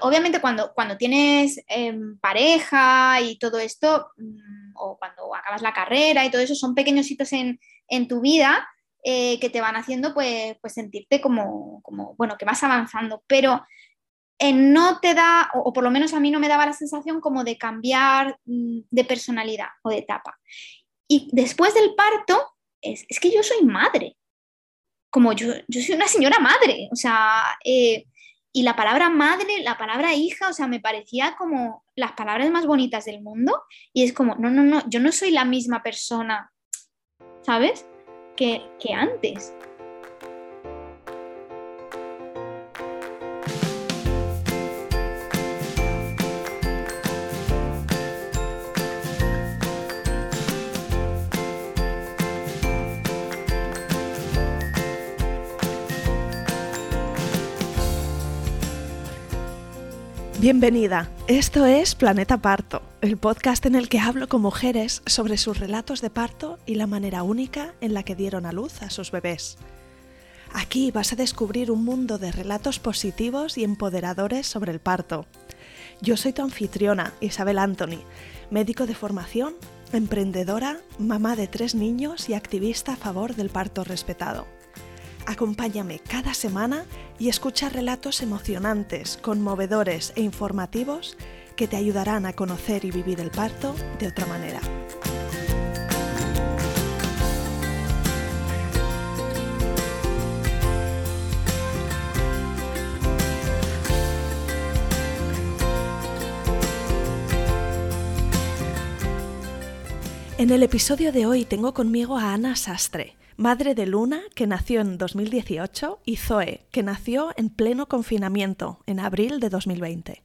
[0.00, 6.24] obviamente cuando, cuando tienes em, pareja y todo esto, mm, o cuando acabas la carrera
[6.24, 7.58] y todo eso, son pequeños hitos en,
[8.08, 8.68] tu vida
[9.04, 13.64] eh, que te van haciendo pues, pues sentirte como, como, bueno, que vas avanzando, pero
[14.38, 17.20] eh, no te da, o, por lo menos a mí no me daba la sensación
[17.20, 20.38] como de cambiar mm, de personalidad o de etapa.
[21.08, 24.16] Y después del parto, es, que yo soy madre,
[25.10, 28.04] como yo, yo soy una señora madre, o sea, eh,
[28.56, 32.64] y la palabra madre, la palabra hija, o sea, me parecía como las palabras más
[32.64, 33.62] bonitas del mundo.
[33.92, 36.50] Y es como, no, no, no, yo no soy la misma persona,
[37.42, 37.84] ¿sabes?
[38.34, 39.52] Que, que antes.
[60.46, 65.58] Bienvenida, esto es Planeta Parto, el podcast en el que hablo con mujeres sobre sus
[65.58, 69.10] relatos de parto y la manera única en la que dieron a luz a sus
[69.10, 69.58] bebés.
[70.54, 75.26] Aquí vas a descubrir un mundo de relatos positivos y empoderadores sobre el parto.
[76.00, 78.04] Yo soy tu anfitriona, Isabel Anthony,
[78.48, 79.54] médico de formación,
[79.92, 84.46] emprendedora, mamá de tres niños y activista a favor del parto respetado.
[85.26, 86.84] Acompáñame cada semana
[87.18, 91.16] y escucha relatos emocionantes, conmovedores e informativos
[91.56, 94.60] que te ayudarán a conocer y vivir el parto de otra manera.
[110.38, 114.80] En el episodio de hoy tengo conmigo a Ana Sastre madre de Luna, que nació
[114.80, 120.22] en 2018, y Zoe, que nació en pleno confinamiento, en abril de 2020.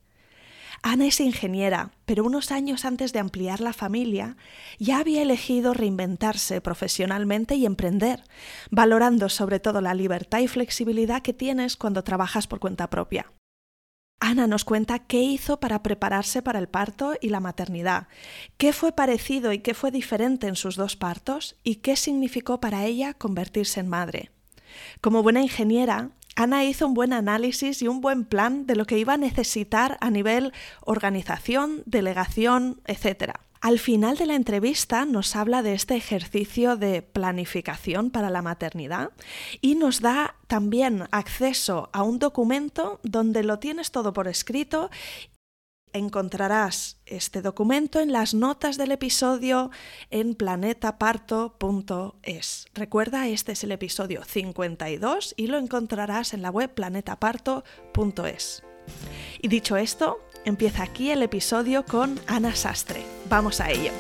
[0.84, 4.36] Ana es ingeniera, pero unos años antes de ampliar la familia
[4.80, 8.24] ya había elegido reinventarse profesionalmente y emprender,
[8.72, 13.28] valorando sobre todo la libertad y flexibilidad que tienes cuando trabajas por cuenta propia.
[14.24, 18.08] Ana nos cuenta qué hizo para prepararse para el parto y la maternidad,
[18.58, 22.86] qué fue parecido y qué fue diferente en sus dos partos y qué significó para
[22.86, 24.30] ella convertirse en madre.
[25.02, 29.00] Como buena ingeniera, Ana hizo un buen análisis y un buen plan de lo que
[29.00, 33.34] iba a necesitar a nivel organización, delegación, etc.
[33.62, 39.12] Al final de la entrevista nos habla de este ejercicio de planificación para la maternidad
[39.62, 44.90] y nos da también acceso a un documento donde lo tienes todo por escrito
[45.94, 49.70] encontrarás este documento en las notas del episodio
[50.10, 52.66] en planetaparto.es.
[52.74, 58.64] Recuerda, este es el episodio 52 y lo encontrarás en la web planetaparto.es.
[59.42, 63.04] Y dicho esto, Empieza aquí el episodio con Ana Sastre.
[63.30, 63.92] Vamos a ello.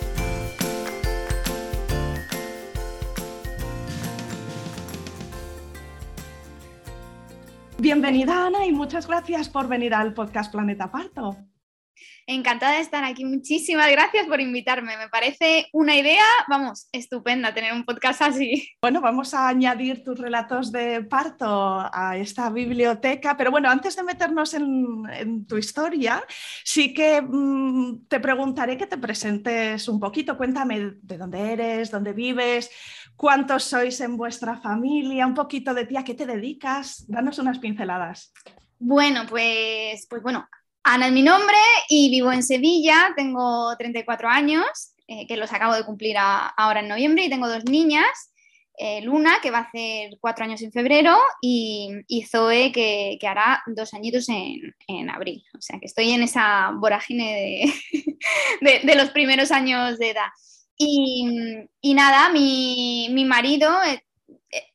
[7.77, 11.37] Bienvenida Ana y muchas gracias por venir al podcast Planeta Parto.
[12.31, 13.25] Encantada de estar aquí.
[13.25, 14.95] Muchísimas gracias por invitarme.
[14.95, 18.69] Me parece una idea, vamos, estupenda tener un podcast así.
[18.81, 21.45] Bueno, vamos a añadir tus relatos de parto
[21.91, 26.23] a esta biblioteca, pero bueno, antes de meternos en, tu historia,
[26.63, 30.37] sí que mm, te preguntaré que te presentes un poquito.
[30.37, 32.71] Cuéntame de dónde eres, dónde vives,
[33.17, 37.03] cuántos sois en vuestra familia, un poquito de ti, a qué te dedicas.
[37.09, 38.31] Danos unas pinceladas.
[38.79, 40.47] Bueno, pues, pues bueno,
[40.83, 41.57] Ana es mi nombre
[41.89, 46.87] y vivo en Sevilla, tengo 34 años, eh, que los acabo de cumplir ahora en
[46.87, 48.31] noviembre y tengo dos niñas,
[48.77, 53.93] eh, Luna, que va a hacer cuatro años en febrero, y, Zoe, que, hará dos
[53.93, 55.43] añitos en, abril.
[55.55, 57.71] O sea que estoy en esa vorágine
[58.61, 60.29] de, los primeros años de edad.
[60.77, 64.03] Y, nada, mi, mi marido eh,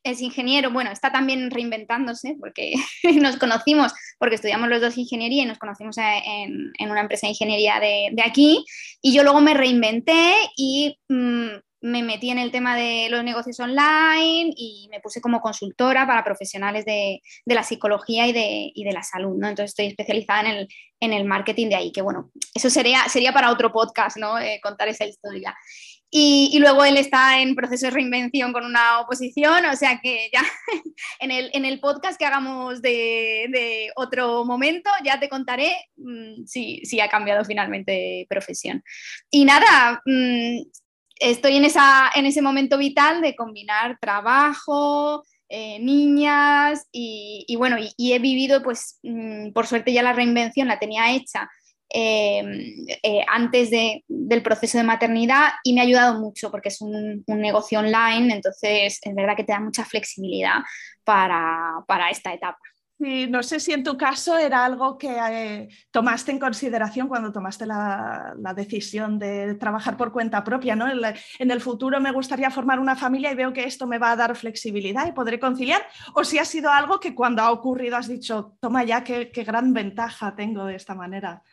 [0.03, 2.73] es ingeniero, bueno, está también reinventándose porque
[3.21, 7.79] nos conocimos, porque estudiamos los dos ingeniería y nos conocimos en, una empresa de ingeniería
[7.79, 8.65] de, aquí
[9.01, 11.47] y yo luego me reinventé y mm,
[11.81, 16.23] me metí en el tema de los negocios online y me puse como consultora para
[16.23, 19.47] profesionales de, la psicología y de, la salud, ¿no?
[19.47, 20.67] Entonces estoy especializada en el,
[20.99, 24.39] en el marketing de ahí, que bueno, eso sería, sería para otro podcast, ¿no?
[24.39, 25.55] Eh, contar esa historia.
[26.09, 30.41] Y, luego él está en proceso de reinvención con una oposición, o sea que ya
[31.19, 36.99] en el, en el podcast que hagamos de, otro momento ya te contaré mm, si,
[37.01, 38.83] ha cambiado finalmente profesión.
[39.29, 40.61] Y nada, mm,
[41.19, 48.13] estoy en, esa, en ese momento vital de combinar trabajo, eh, niñas y, bueno, y,
[48.13, 51.49] he vivido, pues mm, por suerte ya la reinvención la tenía hecha
[51.89, 57.23] em, eh, antes del proceso de maternidad y me ha ayudado mucho porque es un,
[57.27, 60.59] negocio online, entonces es verdad que te da mucha flexibilidad
[61.03, 62.59] para esta etapa.
[62.99, 67.31] Sí, no sé si en tu caso era algo que eh, tomaste en consideración cuando
[67.31, 70.87] tomaste la, decisión de trabajar por cuenta propia, ¿no?
[70.87, 74.15] En, el futuro me gustaría formar una familia y veo que esto me va a
[74.15, 75.85] dar flexibilidad y podré conciliar,
[76.15, 79.73] o si ha sido algo que cuando ha ocurrido has dicho, toma ya, qué gran
[79.73, 81.43] ventaja tengo de esta manera.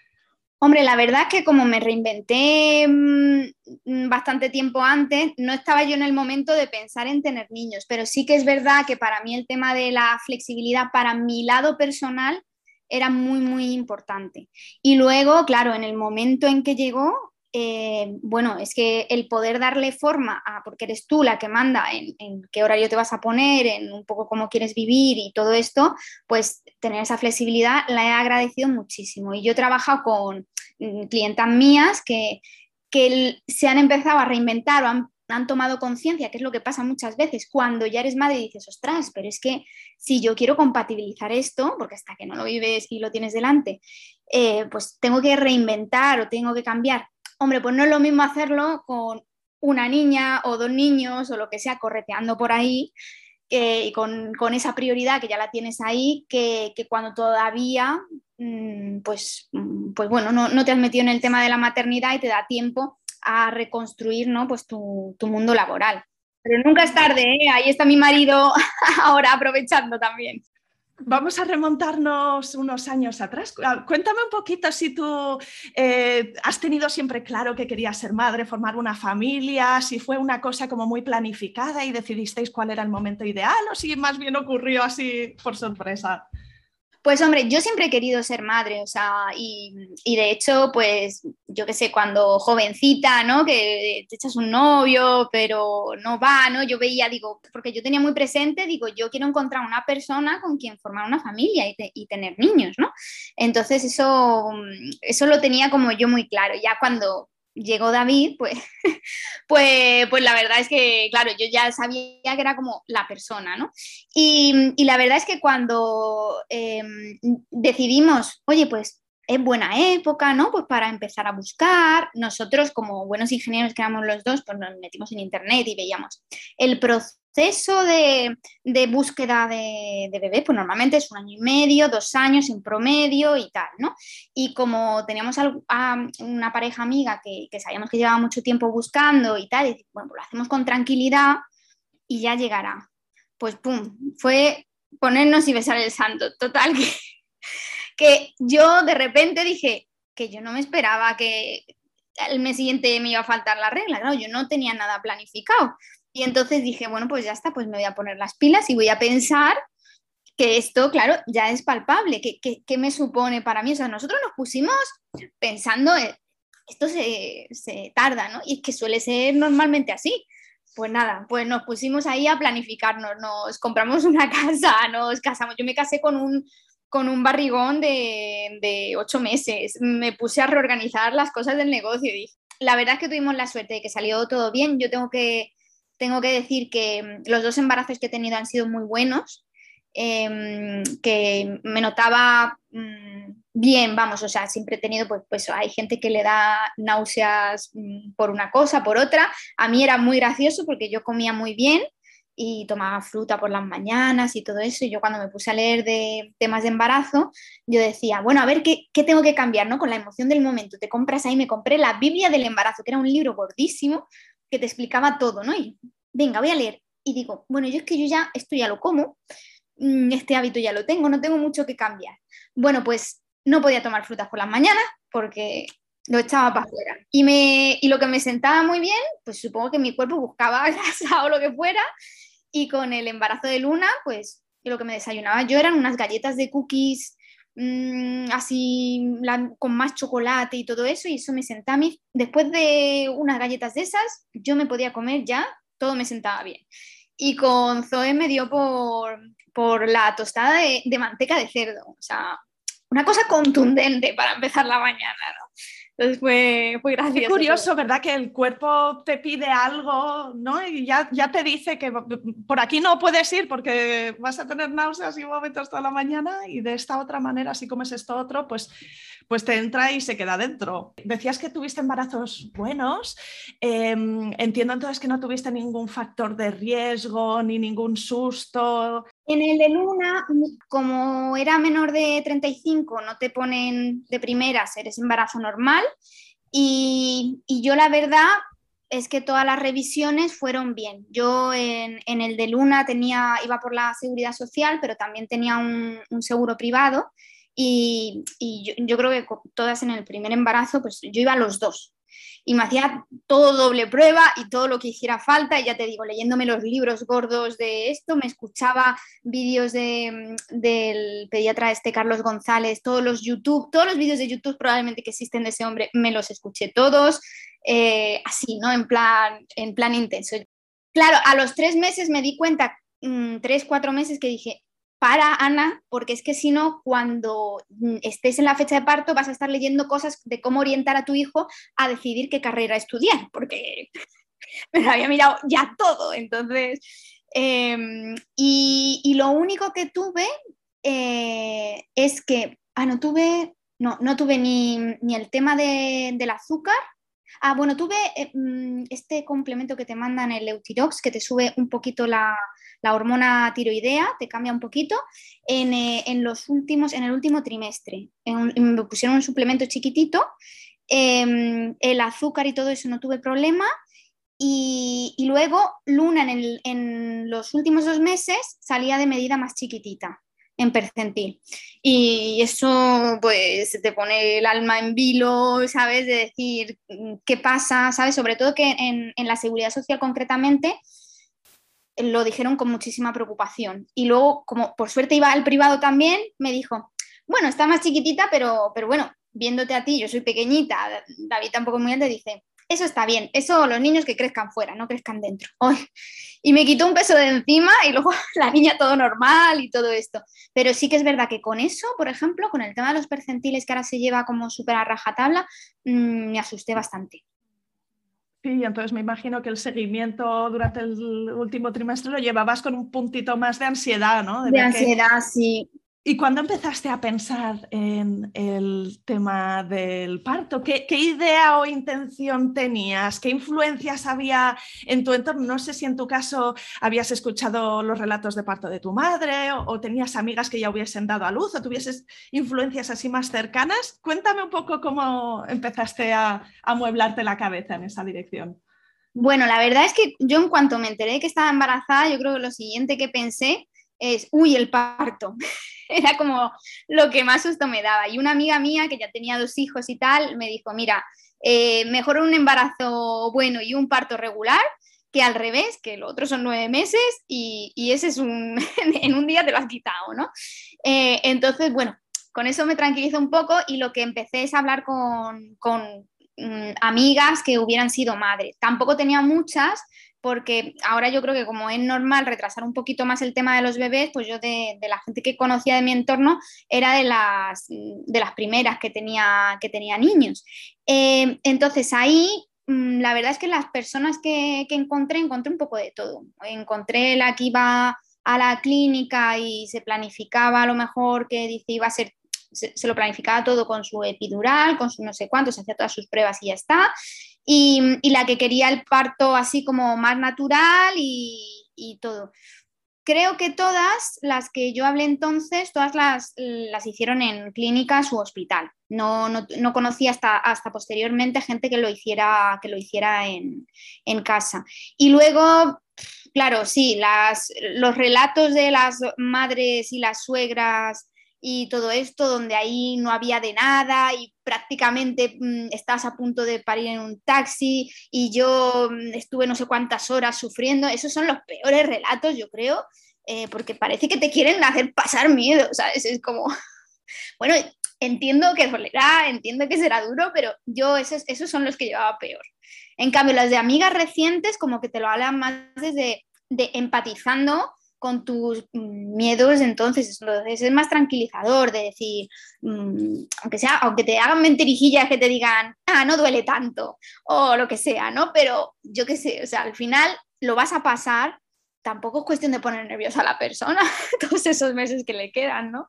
[0.58, 5.94] Hombre, la verdad es que como me reinventé mm, bastante tiempo antes, no estaba yo
[5.94, 9.22] en el momento de pensar en tener niños, pero sí que es verdad que para
[9.22, 12.42] mí el tema de la flexibilidad para mi lado personal
[12.88, 14.48] era muy, muy importante.
[14.82, 17.12] Y luego, claro, en el momento en que llegó,
[17.56, 21.84] eh, bueno, es que el poder darle forma a, porque eres tú la que manda
[21.92, 25.30] en, en, qué horario te vas a poner, en un poco cómo quieres vivir y
[25.32, 25.94] todo esto,
[26.26, 29.34] pues tener esa flexibilidad la he agradecido muchísimo.
[29.34, 30.48] Y yo he trabajado con
[30.80, 32.40] mm, clientas mías que,
[32.90, 36.82] que se han empezado a reinventar o han, tomado conciencia, que es lo que pasa
[36.82, 39.64] muchas veces, cuando ya eres madre y dices, ostras, pero es que
[39.96, 43.80] si yo quiero compatibilizar esto, porque hasta que no lo vives y lo tienes delante,
[44.32, 47.06] eh, pues tengo que reinventar o tengo que cambiar
[47.38, 49.22] Hombre, pues no es lo mismo hacerlo con
[49.60, 52.92] una niña o dos niños o lo que sea correteando por ahí
[53.48, 58.00] y con, esa prioridad que ya la tienes ahí, que, cuando todavía,
[58.38, 62.14] mm, pues, mm, pues bueno, no, te has metido en el tema de la maternidad
[62.14, 64.48] y te da tiempo a reconstruir ¿no?
[64.48, 66.04] pues tu, mundo laboral.
[66.42, 67.48] Pero nunca es tarde, ¿eh?
[67.50, 68.52] ahí está mi marido
[69.02, 70.42] ahora aprovechando también.
[71.06, 73.54] Vamos a remontarnos unos años atrás.
[73.62, 75.38] Ah, cuéntame un poquito si tú
[75.76, 80.40] eh, has tenido siempre claro que querías ser madre, formar una familia, si fue una
[80.40, 84.34] cosa como muy planificada y decidisteis cuál era el momento ideal o si más bien
[84.36, 86.26] ocurrió así por sorpresa.
[87.04, 89.74] Pues hombre, yo siempre he querido ser madre, o sea, y,
[90.06, 93.44] de hecho, pues yo qué sé, cuando jovencita, ¿no?
[93.44, 96.62] Que te echas un novio, pero no va, ¿no?
[96.62, 100.56] Yo veía, digo, porque yo tenía muy presente, digo, yo quiero encontrar una persona con
[100.56, 102.90] quien formar una familia y, y tener niños, ¿no?
[103.36, 104.50] Entonces eso,
[105.02, 106.54] eso lo tenía como yo muy claro.
[106.54, 108.58] Ya cuando llegó David, pues,
[109.48, 113.56] pues, pues la verdad es que, claro, yo ya sabía que era como la persona,
[113.56, 113.70] ¿no?
[114.14, 117.18] Y, la verdad es que cuando em,
[117.50, 120.50] decidimos, oye, pues es buena época, ¿no?
[120.50, 122.10] Pues para empezar a buscar.
[122.14, 126.22] Nosotros, como buenos ingenieros que éramos los dos, pues nos metimos en internet y veíamos
[126.58, 132.14] el proceso proceso de, búsqueda de, bebé, pues normalmente es un año y medio, dos
[132.14, 133.94] años en promedio y tal, ¿no?
[134.32, 135.36] Y como teníamos
[136.20, 140.20] una pareja amiga que, sabíamos que llevaba mucho tiempo buscando y tal, y bueno, pues
[140.20, 141.36] lo hacemos con tranquilidad
[142.06, 142.90] y ya llegará.
[143.38, 144.68] Pues pum, fue
[145.00, 146.36] ponernos y besar el santo.
[146.38, 146.92] Total, que,
[147.96, 151.64] que yo de repente dije que yo no me esperaba que
[152.30, 155.76] el mes siguiente me iba a faltar la regla, claro, yo no tenía nada planificado.
[156.16, 158.76] Y entonces dije, bueno, pues ya está, pues me voy a poner las pilas y
[158.76, 159.56] voy a pensar
[160.36, 162.20] que esto, claro, ya es palpable.
[162.20, 163.72] ¿Qué, me supone para mí?
[163.72, 164.76] O sea, nosotros nos pusimos
[165.40, 165.92] pensando,
[166.68, 168.42] esto se, tarda, ¿no?
[168.46, 170.24] Y es que suele ser normalmente así.
[170.76, 175.56] Pues nada, pues nos pusimos ahí a planificarnos, nos compramos una casa, nos casamos.
[175.58, 176.48] Yo me casé con un,
[176.88, 179.78] con un barrigón de, de ocho meses.
[179.80, 183.48] Me puse a reorganizar las cosas del negocio y la verdad es que tuvimos la
[183.48, 184.78] suerte de que salió todo bien.
[184.78, 185.53] Yo tengo que
[185.98, 189.46] tengo que decir que mm, los dos embarazos que he tenido han sido muy buenos,
[189.94, 195.70] em, que me notaba mm, bien, vamos, o sea, siempre he tenido, pues, pues hay
[195.70, 199.32] gente que le da náuseas mm, por una cosa, por otra.
[199.56, 201.82] A mí era muy gracioso porque yo comía muy bien
[202.36, 204.84] y tomaba fruta por las mañanas y todo eso.
[204.84, 207.30] Y yo cuando me puse a leer de temas de embarazo,
[207.66, 209.68] yo decía, bueno, a ver, ¿qué, qué tengo que cambiar?
[209.68, 209.78] ¿no?
[209.78, 210.78] Con la emoción del momento.
[210.78, 214.08] Te compras ahí, me compré la Biblia del embarazo, que era un libro gordísimo,
[214.54, 215.52] que te explicaba todo, ¿no?
[215.52, 215.76] Y
[216.12, 216.80] venga, voy a leer.
[217.02, 219.18] Y digo, bueno, yo es que yo ya esto ya lo como,
[219.76, 222.16] mm, este hábito ya lo tengo, no tengo mucho que cambiar.
[222.54, 225.66] Bueno, pues no podía tomar frutas por las mañanas porque
[226.06, 226.96] lo echaba para afuera.
[227.10, 230.70] Y, me, y lo que me sentaba muy bien, pues supongo que mi cuerpo buscaba
[230.70, 231.82] grasa o lo que fuera.
[232.52, 236.36] Y con el embarazo de Luna, pues lo que me desayunaba yo eran unas galletas
[236.36, 237.16] de cookies
[237.56, 239.06] Mm, así
[239.58, 243.38] con más chocolate y todo eso, y eso me sentaba a mí, después de unas
[243.38, 245.46] galletas de esas, yo me podía comer ya,
[245.78, 246.66] todo me sentaba bien.
[247.16, 249.20] Y con Zoe me dio por,
[249.52, 252.38] por la tostada de, manteca de cerdo, o sea,
[252.90, 255.14] una cosa contundente para empezar la mañana,
[255.96, 257.20] Entonces fue, fue gracioso.
[257.20, 258.00] Es curioso, ¿verdad?
[258.00, 260.66] Que el cuerpo te pide algo, ¿no?
[260.66, 261.92] Y ya, ya te dice que
[262.46, 266.48] por aquí no puedes ir porque vas a tener náuseas y vómitos toda la mañana
[266.48, 268.70] y de esta otra manera, si comes esto otro, pues,
[269.28, 270.94] pues te entra y se queda dentro.
[271.04, 273.16] Decías que tuviste embarazos buenos.
[273.60, 279.06] Em, entiendo entonces que no tuviste ningún factor de riesgo ni ningún susto.
[279.26, 280.26] En el de Luna,
[280.68, 285.82] como era menor de 35, no te ponen de primeras, eres embarazo normal.
[286.50, 288.28] Y, yo la verdad
[288.90, 291.06] es que todas las revisiones fueron bien.
[291.10, 296.00] Yo en, el de Luna tenía, iba por la seguridad social, pero también tenía un,
[296.20, 297.06] seguro privado.
[297.56, 301.58] Y, yo, yo, creo que todas en el primer embarazo, pues yo iba a los
[301.58, 301.94] dos
[302.44, 305.86] y me hacía todo doble prueba y todo lo que hiciera falta, y ya te
[305.86, 312.22] digo, leyéndome los libros gordos de esto, me escuchaba vídeos de, del pediatra este Carlos
[312.22, 315.88] González, todos los YouTube, todos los vídeos de YouTube probablemente que existen de ese hombre,
[315.94, 317.20] me los escuché todos,
[317.64, 318.70] eh, así, ¿no?
[318.72, 320.36] En plan, en plan intenso.
[320.92, 324.63] Claro, a los tres meses me di cuenta, mm, tres, cuatro meses, que dije,
[325.04, 329.12] para, Ana, porque es que si no, cuando mm, estés en la fecha de parto
[329.12, 331.46] vas a estar leyendo cosas de cómo orientar a tu hijo
[331.76, 333.90] a decidir qué carrera estudiar, porque
[334.72, 336.14] me lo había mirado ya todo.
[336.14, 336.80] Entonces,
[337.34, 340.26] em, y, lo único que tuve
[340.82, 346.78] eh, es que, ah, no tuve, no, no tuve ni, el tema del azúcar.
[347.42, 351.52] Ah, bueno, tuve eh, mm, este complemento que te mandan, el Eutirox, que te sube
[351.58, 352.34] un poquito la,
[352.84, 354.94] la hormona tiroidea, te cambia un poquito,
[355.46, 358.10] en, eh, los últimos, en el último trimestre.
[358.26, 360.22] me pusieron un suplemento chiquitito,
[360.86, 363.64] em, el azúcar y todo eso no tuve problema.
[364.38, 370.20] Y, luego Luna en, en, los últimos dos meses salía de medida más chiquitita
[370.58, 371.40] en percentil.
[371.82, 376.04] Y eso pues te pone el alma en vilo, ¿sabes?
[376.06, 376.78] De decir
[377.24, 378.14] qué pasa, ¿sabes?
[378.14, 380.78] Sobre todo que en, en la seguridad social concretamente
[381.96, 383.86] lo dijeron con muchísima preocupación.
[383.94, 386.92] Y luego, como por suerte iba al privado también, me dijo,
[387.26, 390.76] bueno, está más chiquitita, pero, pero bueno, viéndote a ti, yo soy pequeñita,
[391.28, 394.88] David tampoco muy grande, dice, eso está bien, eso los niños que crezcan fuera, no
[394.88, 395.50] crezcan dentro.
[396.46, 399.90] Y me quitó un peso de encima y luego la niña todo normal y todo
[399.90, 400.22] esto.
[400.52, 403.06] Pero sí que es verdad que con eso, por ejemplo, con el tema de los
[403.06, 405.48] percentiles que ahora se lleva como súper a rajatabla,
[405.84, 407.24] mm, me asusté bastante.
[408.44, 412.90] Sí, entonces me imagino que el seguimiento durante el último trimestre lo llevabas con un
[412.90, 414.44] puntito más de ansiedad, ¿no?
[414.44, 415.70] De, ansiedad, sí.
[416.06, 420.62] ¿Y cuándo empezaste a pensar en el tema del parto?
[420.62, 423.18] ¿Qué, idea o intención tenías?
[423.18, 425.40] ¿Qué influencias había en tu entorno?
[425.46, 429.50] No sé si en tu caso habías escuchado los relatos de parto de tu madre
[429.52, 433.98] o, tenías amigas que ya hubiesen dado a luz o tuvieses influencias así más cercanas.
[434.02, 438.60] Cuéntame un poco cómo empezaste a amueblarte la cabeza en esa dirección.
[439.14, 442.34] Bueno, la verdad es que yo en cuanto me enteré que estaba embarazada, yo creo
[442.34, 445.34] que lo siguiente que pensé es, uy, el parto.
[445.88, 446.52] Era como
[446.88, 448.08] lo que más susto me daba.
[448.08, 451.04] Y una amiga mía que ya tenía dos hijos y tal, me dijo, mira,
[451.42, 454.62] eh, mejor un embarazo bueno y un parto regular
[455.14, 458.58] que al revés, que lo otro son nueve meses y, ese es un,
[459.02, 460.28] en un día te lo has quitado, ¿no?
[460.82, 461.96] Eh, entonces, bueno,
[462.32, 466.72] con eso me tranquilizo un poco y lo que empecé es hablar con, con mm,
[466.80, 468.56] amigas que hubieran sido madres.
[468.58, 469.80] Tampoco tenía muchas,
[470.24, 473.62] porque ahora yo creo que como es normal retrasar un poquito más el tema de
[473.62, 476.40] los bebés, pues yo de, la gente que conocía de mi entorno
[476.70, 480.42] era de las, de las primeras que tenía, que tenía niños.
[480.86, 482.26] Eh, entonces ahí
[482.66, 486.22] mm, la verdad es que las personas que, encontré, encontré un poco de todo.
[486.42, 491.66] Encontré la que iba a la clínica y se planificaba a lo mejor que dice
[491.68, 492.14] iba a ser
[492.50, 495.74] se, se, lo planificaba todo con su epidural, con su no sé cuánto, se hacía
[495.74, 496.94] todas sus pruebas y ya está
[497.46, 502.32] y, la que quería el parto así como más natural y, todo.
[503.04, 508.18] Creo que todas las que yo hablé entonces, todas las, las hicieron en clínicas u
[508.18, 508.70] hospital.
[508.88, 513.66] No, no, no, conocía hasta, hasta posteriormente gente que lo hiciera, que lo hiciera en,
[514.06, 514.64] en casa.
[514.96, 515.78] Y luego,
[516.32, 521.10] claro, sí, las, los relatos de las madres y las suegras
[521.46, 526.42] y todo esto, donde ahí no había de nada y prácticamente mm, estás a punto
[526.42, 530.88] de parir en un taxi y yo mm, estuve no sé cuántas horas sufriendo.
[530.88, 532.82] Esos son los peores relatos, yo creo,
[533.26, 536.06] eh, porque parece que te quieren hacer pasar miedo, ¿sabes?
[536.06, 536.46] Es como,
[537.38, 537.54] bueno,
[538.00, 542.16] entiendo que dolerá, entiendo que será duro, pero yo esos, esos son los que llevaba
[542.18, 542.42] peor.
[542.96, 547.70] En cambio, las de amigas recientes como que te lo hablan más desde de empatizando
[548.04, 552.28] con tus miedos, entonces, es más tranquilizador de decir,
[552.60, 557.56] mm, aunque sea, aunque te hagan mentirijillas que te digan, ah, no duele tanto, o
[557.56, 558.30] lo que sea, ¿no?
[558.34, 561.38] Pero yo qué sé, o sea, al final lo vas a pasar,
[561.80, 563.80] tampoco es cuestión de poner nerviosa a la persona
[564.20, 565.88] todos esos meses que le quedan, ¿no?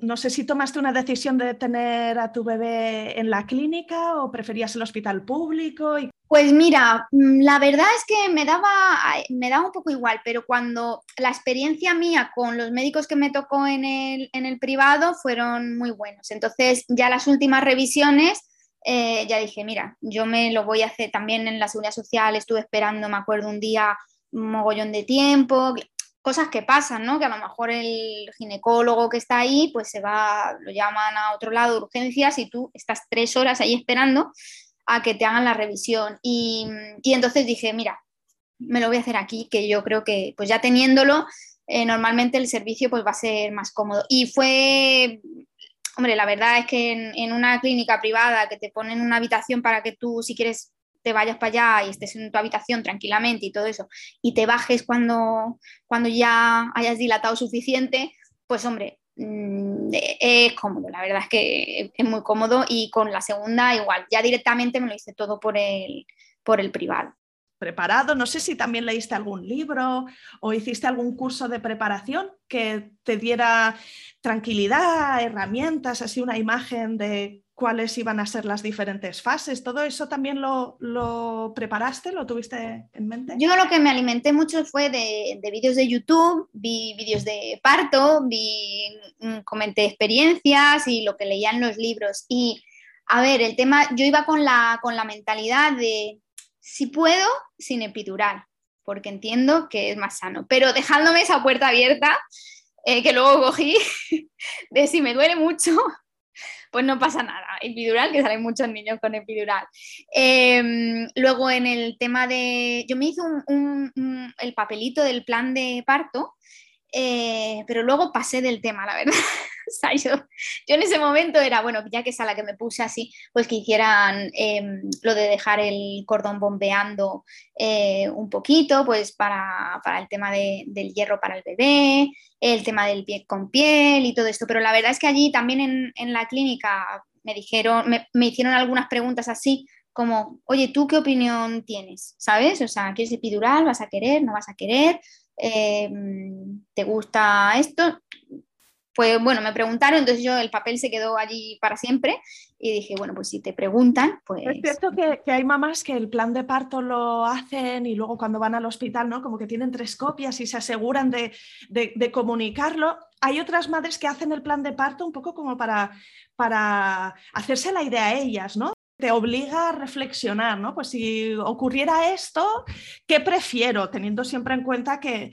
[0.00, 4.32] No sé si tomaste una decisión de tener a tu bebé en la clínica o
[4.32, 5.96] preferías el hospital público.
[6.32, 8.96] Pues mira, mm, la verdad es que me daba,
[9.28, 13.30] me daba un poco igual, pero cuando la experiencia mía con los médicos que me
[13.30, 16.30] tocó en el, en el privado fueron muy buenos.
[16.30, 18.48] Entonces ya las últimas revisiones
[18.82, 22.34] eh, ya dije, mira, yo me lo voy a hacer también en la seguridad social,
[22.34, 23.94] estuve esperando, me acuerdo un día,
[24.30, 25.74] un mogollón de tiempo,
[26.22, 27.18] cosas que pasan, ¿no?
[27.18, 31.34] Que a lo mejor el ginecólogo que está ahí, pues se va, lo llaman a
[31.34, 34.32] otro lado de urgencias y tú estás tres horas ahí esperando
[34.94, 36.18] a que te hagan la revisión.
[36.22, 36.68] Y,
[37.04, 37.98] entonces dije, mira,
[38.58, 41.26] me lo voy a hacer aquí, que yo creo que pues ya teniéndolo,
[41.66, 44.04] eh, normalmente el servicio pues va a ser más cómodo.
[44.08, 45.20] Y fue,
[45.96, 49.62] hombre, la verdad es que en, en una clínica privada que te ponen una habitación
[49.62, 50.72] para que tú, si quieres
[51.02, 53.88] te vayas para allá y estés en tu habitación tranquilamente y todo eso,
[54.20, 58.12] y te bajes cuando, cuando ya hayas dilatado suficiente,
[58.46, 63.74] pues hombre, es cómodo, la verdad es que es muy cómodo y con la segunda
[63.74, 66.06] igual, ya directamente me lo hice todo por el,
[66.42, 67.14] por el privado.
[67.58, 70.06] Preparado, no sé si también leíste algún libro
[70.40, 73.76] o hiciste algún curso de preparación que te diera
[74.20, 79.62] tranquilidad, herramientas, así una imagen de cuáles iban a ser las diferentes fases.
[79.62, 82.12] ¿Todo eso también lo, preparaste?
[82.12, 83.34] ¿Lo tuviste en mente?
[83.38, 88.22] Yo lo que me alimenté mucho fue de, vídeos de YouTube, vi vídeos de parto,
[88.26, 92.24] vi, mm, comenté experiencias y lo que leía en los libros.
[92.28, 92.64] Y
[93.06, 96.20] a ver, el tema, yo iba con la, con la mentalidad de
[96.60, 97.28] si puedo,
[97.58, 98.44] sin epidural,
[98.84, 102.18] porque entiendo que es más sano, pero dejándome esa puerta abierta,
[102.84, 103.76] eh, que luego cogí,
[104.70, 105.76] de si me duele mucho,
[106.72, 107.46] pues no pasa nada.
[107.60, 109.64] Epidural, que salen muchos niños con epidural.
[110.12, 113.20] Em, luego en el tema de, yo me hice
[114.40, 116.34] el papelito del plan de parto,
[116.92, 119.12] eh, pero luego pasé del tema, la verdad.
[120.04, 123.12] yo, en ese momento era, bueno, ya que es a la que me puse así,
[123.32, 127.24] pues que hicieran em, lo de dejar el cordón bombeando
[127.58, 133.04] eh, un poquito, pues para, el tema del hierro para el bebé, el tema del
[133.04, 134.46] pie con piel y todo esto.
[134.46, 138.88] Pero la verdad es que allí también en, la clínica me dijeron, me, hicieron algunas
[138.88, 142.14] preguntas así como, oye, ¿tú qué opinión tienes?
[142.18, 142.60] ¿Sabes?
[142.62, 143.64] O sea, ¿quieres epidural?
[143.64, 144.22] ¿Vas a querer?
[144.22, 145.00] ¿No vas a querer?
[145.36, 148.00] Em, ¿Te gusta esto?
[148.94, 152.20] Pues bueno, me preguntaron, entonces yo el papel se quedó allí para siempre
[152.58, 154.42] y dije, bueno, pues si te preguntan, pues...
[154.46, 158.38] Es cierto que, hay mamás que el plan de parto lo hacen y luego cuando
[158.38, 159.22] van al hospital, ¿no?
[159.22, 161.32] Como que tienen tres copias y se aseguran de,
[161.70, 162.98] de comunicarlo.
[163.20, 165.92] Hay otras madres que hacen el plan de parto un poco como para,
[166.36, 168.72] para hacerse la idea a ellas, ¿no?
[169.02, 170.76] Te obliga a reflexionar, ¿no?
[170.76, 172.64] Pues si ocurriera esto,
[173.04, 173.90] ¿qué prefiero?
[173.90, 175.32] Teniendo siempre en cuenta que,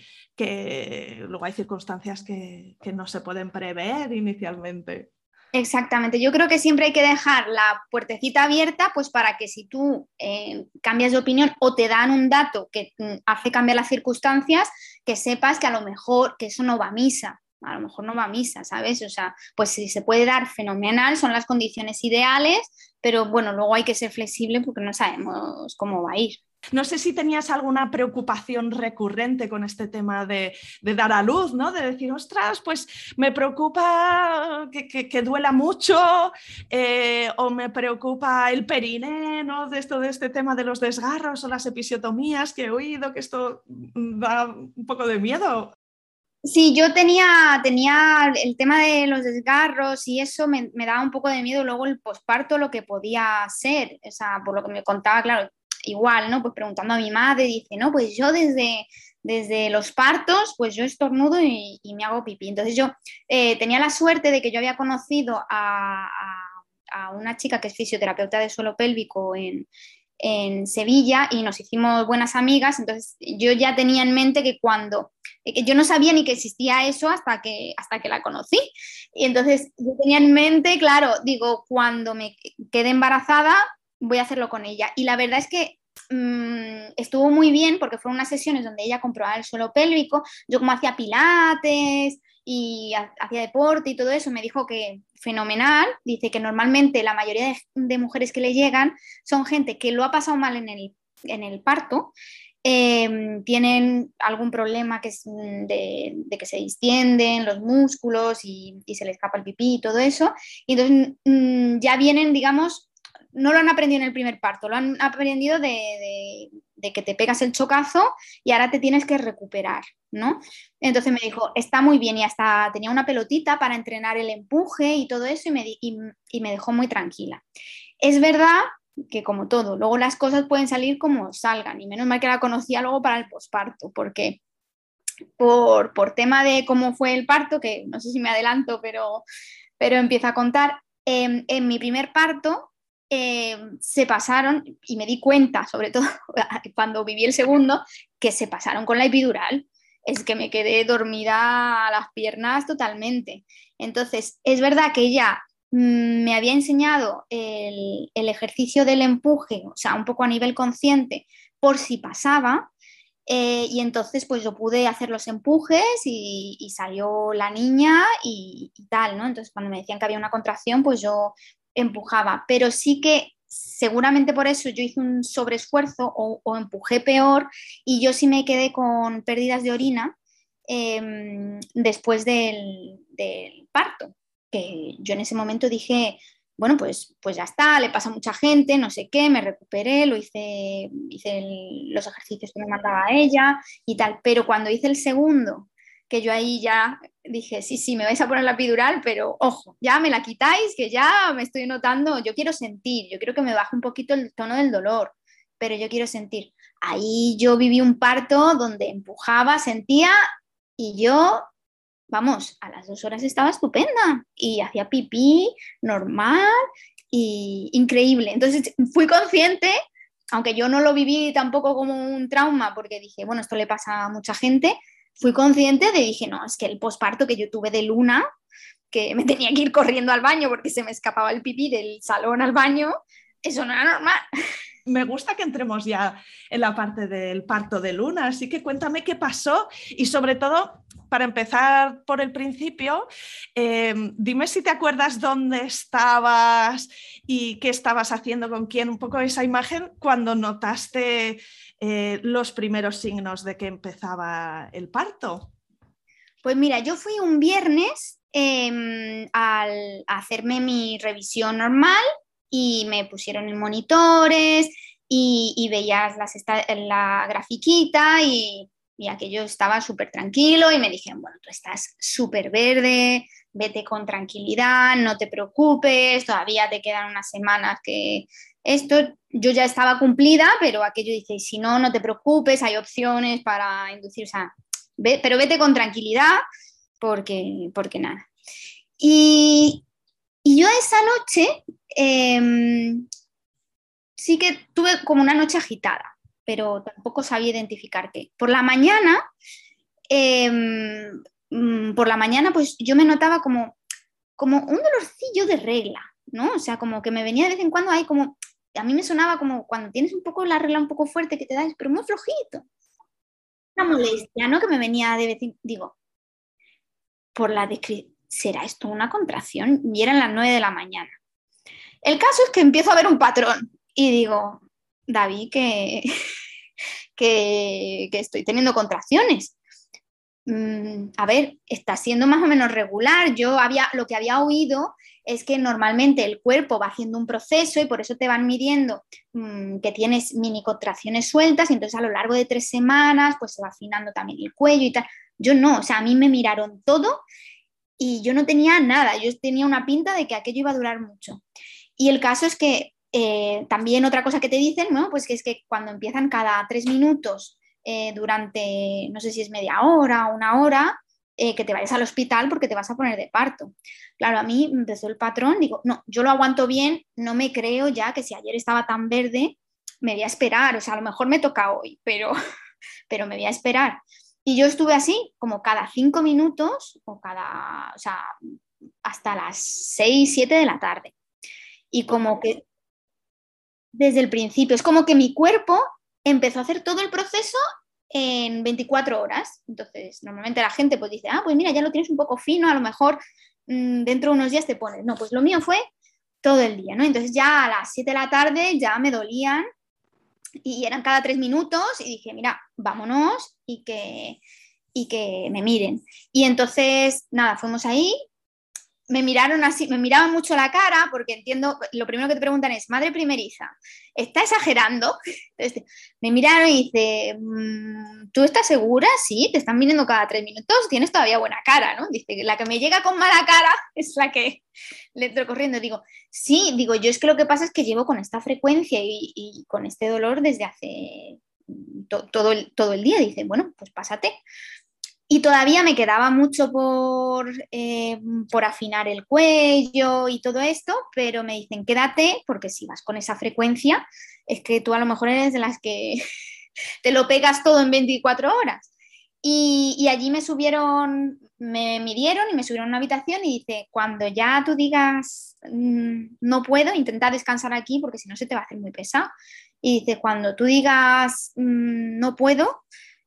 [1.28, 5.12] luego hay circunstancias que, no se pueden prever inicialmente.
[5.54, 9.68] Exactamente, yo creo que siempre hay que dejar la puertecita abierta, pues para que si
[9.68, 13.88] tú eh, cambias de opinión o te dan un dato que mm, hace cambiar las
[13.88, 14.68] circunstancias,
[15.06, 18.06] que sepas que a lo mejor que eso no va a misa, a lo mejor
[18.06, 19.02] no va a misa, ¿sabes?
[19.02, 22.60] O sea, pues si se puede dar fenomenal, son las condiciones ideales,
[23.02, 26.38] pero bueno, luego hay que ser flexible porque no sabemos cómo va a ir.
[26.72, 31.72] No sé si tenías alguna preocupación recurrente con este tema de, dar a luz, ¿no?
[31.72, 36.32] De decir, ostras, pues me preocupa que, duela mucho
[36.70, 39.70] eh, o me preocupa el periné, ¿no?
[39.70, 43.20] De esto, de este tema de los desgarros o las episiotomías que he oído, que
[43.20, 45.74] esto da un poco de miedo.
[46.42, 51.28] Sí, yo tenía, tenía el tema de los desgarros y eso me, daba un poco
[51.28, 54.84] de miedo luego el posparto, lo que podía ser, o sea, por lo que me
[54.84, 55.50] contaba, claro,
[55.84, 56.42] igual, ¿no?
[56.42, 58.88] Pues preguntando a mi madre, dice, no, pues yo desde,
[59.22, 62.48] desde los partos, pues yo estornudo y, y me hago pipí.
[62.50, 62.92] Entonces yo
[63.28, 66.08] eh, tenía la suerte de que yo había conocido a,
[66.92, 69.68] a, una chica que es fisioterapeuta de suelo pélvico en,
[70.20, 75.12] en Sevilla y nos hicimos buenas amigas, entonces yo ya tenía en mente que cuando,
[75.54, 78.60] que yo no sabía ni que existía eso hasta que, hasta que la conocí.
[79.14, 82.36] Y entonces yo tenía en mente, claro, digo, cuando me
[82.72, 83.56] quede embarazada,
[84.00, 84.92] voy a hacerlo con ella.
[84.96, 89.02] Y la verdad es que mm, estuvo muy bien porque fueron unas sesiones donde ella
[89.02, 92.20] comprobaba el suelo pélvico, yo como hacía pilates,
[92.52, 95.86] y hacía deporte y todo eso, me dijo que fenomenal.
[96.04, 100.10] Dice que normalmente la mayoría de, mujeres que le llegan son gente que lo ha
[100.10, 102.12] pasado mal en el, en el parto
[102.62, 109.06] Em, tienen algún problema que es mm, de, que se distienden los músculos y, se
[109.06, 110.34] les escapa el pipí y todo eso.
[110.68, 112.90] Y entonces mm, ya vienen, digamos,
[113.32, 116.50] no lo han aprendido en el primer parto, lo han aprendido de,
[116.94, 118.04] que te pegas el chocazo
[118.44, 120.40] y ahora te tienes que recuperar, ¿no?
[120.82, 124.96] Entonces me dijo, está muy bien y hasta tenía una pelotita para entrenar el empuje
[124.96, 127.44] y todo eso y me, y me dejó muy tranquila.
[128.00, 128.62] Es verdad
[129.10, 132.40] que como todo, luego las cosas pueden salir como salgan y menos mal que la
[132.40, 134.42] conocía luego para el posparto, porque
[135.38, 139.24] por, tema de cómo fue el parto, que no sé si me adelanto, pero,
[139.78, 142.72] pero empiezo a contar, em, en mi primer parto
[143.10, 146.04] em, se pasaron, y me di cuenta, sobre todo
[146.76, 147.84] cuando viví el segundo,
[148.20, 149.68] que se pasaron con la epidural.
[150.06, 153.46] Es que me quedé dormida a las piernas totalmente.
[153.78, 160.06] Entonces, es verdad que Mm, me había enseñado el, ejercicio del empuje, o sea, un
[160.06, 161.28] poco a nivel consciente,
[161.60, 162.72] por si pasaba.
[163.28, 169.18] Eh, y entonces, pues yo pude hacer los empujes y, salió la niña y, tal,
[169.18, 169.28] ¿no?
[169.28, 171.34] Entonces, cuando me decían que había una contracción, pues yo
[171.76, 172.46] empujaba.
[172.48, 177.48] Pero sí que seguramente por eso yo hice un sobreesfuerzo o, empujé peor
[177.86, 180.18] y yo sí me quedé con pérdidas de orina
[180.68, 183.00] em, después del
[183.72, 184.16] parto
[184.52, 186.20] que yo en ese momento dije,
[186.58, 190.06] bueno, pues, pues ya está, le pasa a mucha gente, no sé qué, me recuperé,
[190.06, 191.42] lo hice, hice
[191.92, 195.70] los ejercicios que me mandaba ella y tal, pero cuando hice el segundo,
[196.10, 199.78] que yo ahí ya dije, sí, sí, me vais a poner la epidural, pero ojo,
[199.80, 203.42] ya me la quitáis, que ya me estoy notando, yo quiero sentir, yo quiero que
[203.42, 205.14] me baje un poquito el tono del dolor,
[205.58, 206.54] pero yo quiero sentir.
[206.82, 210.10] Ahí yo viví un parto donde empujaba, sentía
[210.76, 211.42] y yo
[212.10, 216.52] vamos, a las dos horas estaba estupenda y hacía pipí normal
[217.10, 218.32] y increíble.
[218.32, 219.72] Entonces fui consciente,
[220.32, 224.06] aunque yo no lo viví tampoco como un trauma, porque dije, bueno, esto le pasa
[224.06, 224.78] a mucha gente,
[225.14, 228.26] fui consciente de, dije, no, es que el posparto que yo tuve de luna,
[228.90, 232.02] que me tenía que ir corriendo al baño porque se me escapaba el pipí del
[232.02, 232.94] salón al baño,
[233.42, 234.20] eso no era normal.
[234.90, 239.04] Me gusta que entremos ya en la parte del parto de luna, así que cuéntame
[239.04, 243.08] qué pasó y sobre todo para empezar por el principio,
[243.56, 246.88] eh, dime si te acuerdas dónde estabas
[247.26, 251.42] y qué estabas haciendo con quién, un poco esa imagen cuando notaste
[251.80, 255.52] eh, los primeros signos de que empezaba el parto.
[256.44, 262.04] Pues mira, yo fui un viernes em, al hacerme mi revisión normal
[262.50, 264.70] y me pusieron en monitores
[265.08, 266.16] y, veías
[266.68, 272.50] la grafiquita y y aquello estaba súper tranquilo y me dijeron, bueno, tú estás súper
[272.52, 278.26] verde, vete con tranquilidad, no te preocupes, todavía te quedan unas semanas que
[278.62, 278.98] esto,
[279.30, 283.90] yo ya estaba cumplida, pero aquello dice, si no, no te preocupes, hay opciones para
[283.94, 284.54] inducir, o sea,
[285.02, 286.38] pero vete con tranquilidad
[287.00, 288.28] porque, porque nada.
[288.98, 289.86] Y,
[290.44, 291.64] yo esa noche
[291.96, 293.08] em,
[294.16, 298.32] sí que tuve como una noche agitada pero tampoco sabía identificar qué.
[298.36, 299.24] Por la mañana,
[300.10, 301.22] em,
[301.52, 303.78] mm, por la mañana, pues yo me notaba como,
[304.36, 306.54] como un dolorcillo de regla, ¿no?
[306.56, 308.36] O sea, como que me venía de vez en cuando ahí como,
[308.74, 311.46] a mí me sonaba como cuando tienes un poco la regla un poco fuerte que
[311.46, 312.66] te das, pero muy flojito.
[313.76, 314.60] Una molestia, ¿no?
[314.60, 315.98] Que me venía de vez en digo,
[317.32, 319.82] por la descripción, ¿será esto una contracción?
[319.94, 321.10] Y eran las nueve de la mañana.
[322.02, 324.62] El caso es que empiezo a ver un patrón y digo,
[325.06, 326.04] David, que,
[327.16, 329.58] que, estoy teniendo contracciones.
[330.46, 333.36] Mm, a ver, está siendo más o menos regular.
[333.36, 337.80] Yo había, lo que había oído es que normalmente el cuerpo va haciendo un proceso
[337.80, 342.02] y por eso te van midiendo mm, que tienes mini contracciones sueltas y entonces a
[342.02, 345.06] lo largo de tres semanas pues se va afinando también el cuello y tal.
[345.38, 347.22] Yo no, o sea, a mí me miraron todo
[348.02, 351.02] y yo no tenía nada, yo tenía una pinta de que aquello iba a durar
[351.02, 351.44] mucho.
[351.98, 355.10] Y el caso es que eh, también otra cosa que te dicen, ¿no?
[355.10, 359.50] Pues que es que cuando empiezan cada tres minutos eh, durante, no sé si es
[359.50, 360.98] media hora o una hora,
[361.36, 363.74] eh, que te vayas al hospital porque te vas a poner de parto.
[364.18, 367.90] Claro, a mí empezó el patrón, digo, no, yo lo aguanto bien, no me creo
[367.90, 369.58] ya que si ayer estaba tan verde,
[370.00, 372.32] me voy a esperar, o sea, a lo mejor me toca hoy, pero,
[373.10, 374.00] pero me voy a esperar.
[374.50, 378.18] Y yo estuve así, como cada cinco minutos, o cada, o sea,
[379.04, 381.14] hasta las seis, siete de la tarde.
[381.92, 382.66] Y como que
[383.92, 384.76] desde el principio.
[384.76, 385.80] Es como que mi cuerpo
[386.24, 387.60] empezó a hacer todo el proceso
[388.10, 389.62] en 24 horas.
[389.68, 392.68] Entonces, normalmente la gente pues dice, ah, pues mira, ya lo tienes un poco fino,
[392.68, 393.20] a lo mejor
[393.68, 395.06] mm, dentro de unos días te pones.
[395.06, 395.78] No, pues lo mío fue
[396.42, 397.04] todo el día, ¿no?
[397.04, 399.64] Entonces ya a las 7 de la tarde ya me dolían
[400.54, 404.40] y eran cada tres minutos y dije, mira, vámonos y que,
[404.94, 406.04] y que me miren.
[406.32, 408.14] Y entonces, nada, fuimos ahí,
[409.10, 412.72] me miraron así, me miraban mucho la cara porque entiendo, lo primero que te preguntan
[412.72, 413.70] es, madre primeriza,
[414.14, 415.18] ¿está exagerando?
[416.22, 419.08] me miraron y dice, mm, ¿tú estás segura?
[419.26, 422.08] Sí, te están viniendo cada tres minutos, tienes todavía buena cara, ¿no?
[422.12, 424.62] Dice, la que me llega con mala cara es la que
[425.16, 425.80] le entro corriendo.
[425.80, 429.00] Digo, sí, digo, yo es que lo que pasa es que llevo con esta frecuencia
[429.02, 431.40] y, con este dolor desde hace
[432.32, 433.20] todo, el, todo el día.
[433.20, 434.32] Dice, bueno, pues pásate.
[435.32, 438.20] Y todavía me quedaba mucho por, eh,
[438.52, 443.16] por afinar el cuello y todo esto, pero me dicen, quédate, porque si vas con
[443.16, 444.08] esa frecuencia,
[444.48, 446.16] es que tú a lo mejor eres de las que
[447.04, 448.92] te lo pegas todo en 24 horas.
[449.42, 454.28] Y, allí me subieron, me midieron y me subieron a una habitación y dice, cuando
[454.28, 458.62] ya tú digas, mm, no puedo, intenta descansar aquí porque si no se te va
[458.62, 459.30] a hacer muy pesado.
[459.80, 462.82] Y dice, cuando tú digas, mm, no puedo,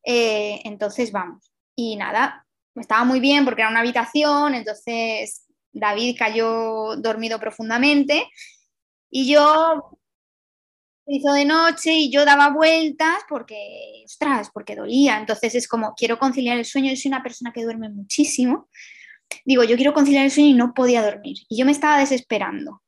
[0.04, 1.51] eh, entonces vamos.
[1.76, 8.28] Y nada, estaba muy bien porque era una habitación, entonces David cayó dormido profundamente
[9.10, 9.98] y yo
[11.06, 15.18] hizo de noche y yo daba vueltas porque, ostras, porque dolía.
[15.18, 18.68] Entonces es como, quiero conciliar el sueño, yo soy una persona que duerme muchísimo.
[19.44, 21.38] Digo, yo quiero conciliar el sueño y no podía dormir.
[21.48, 22.82] Y yo me estaba desesperando.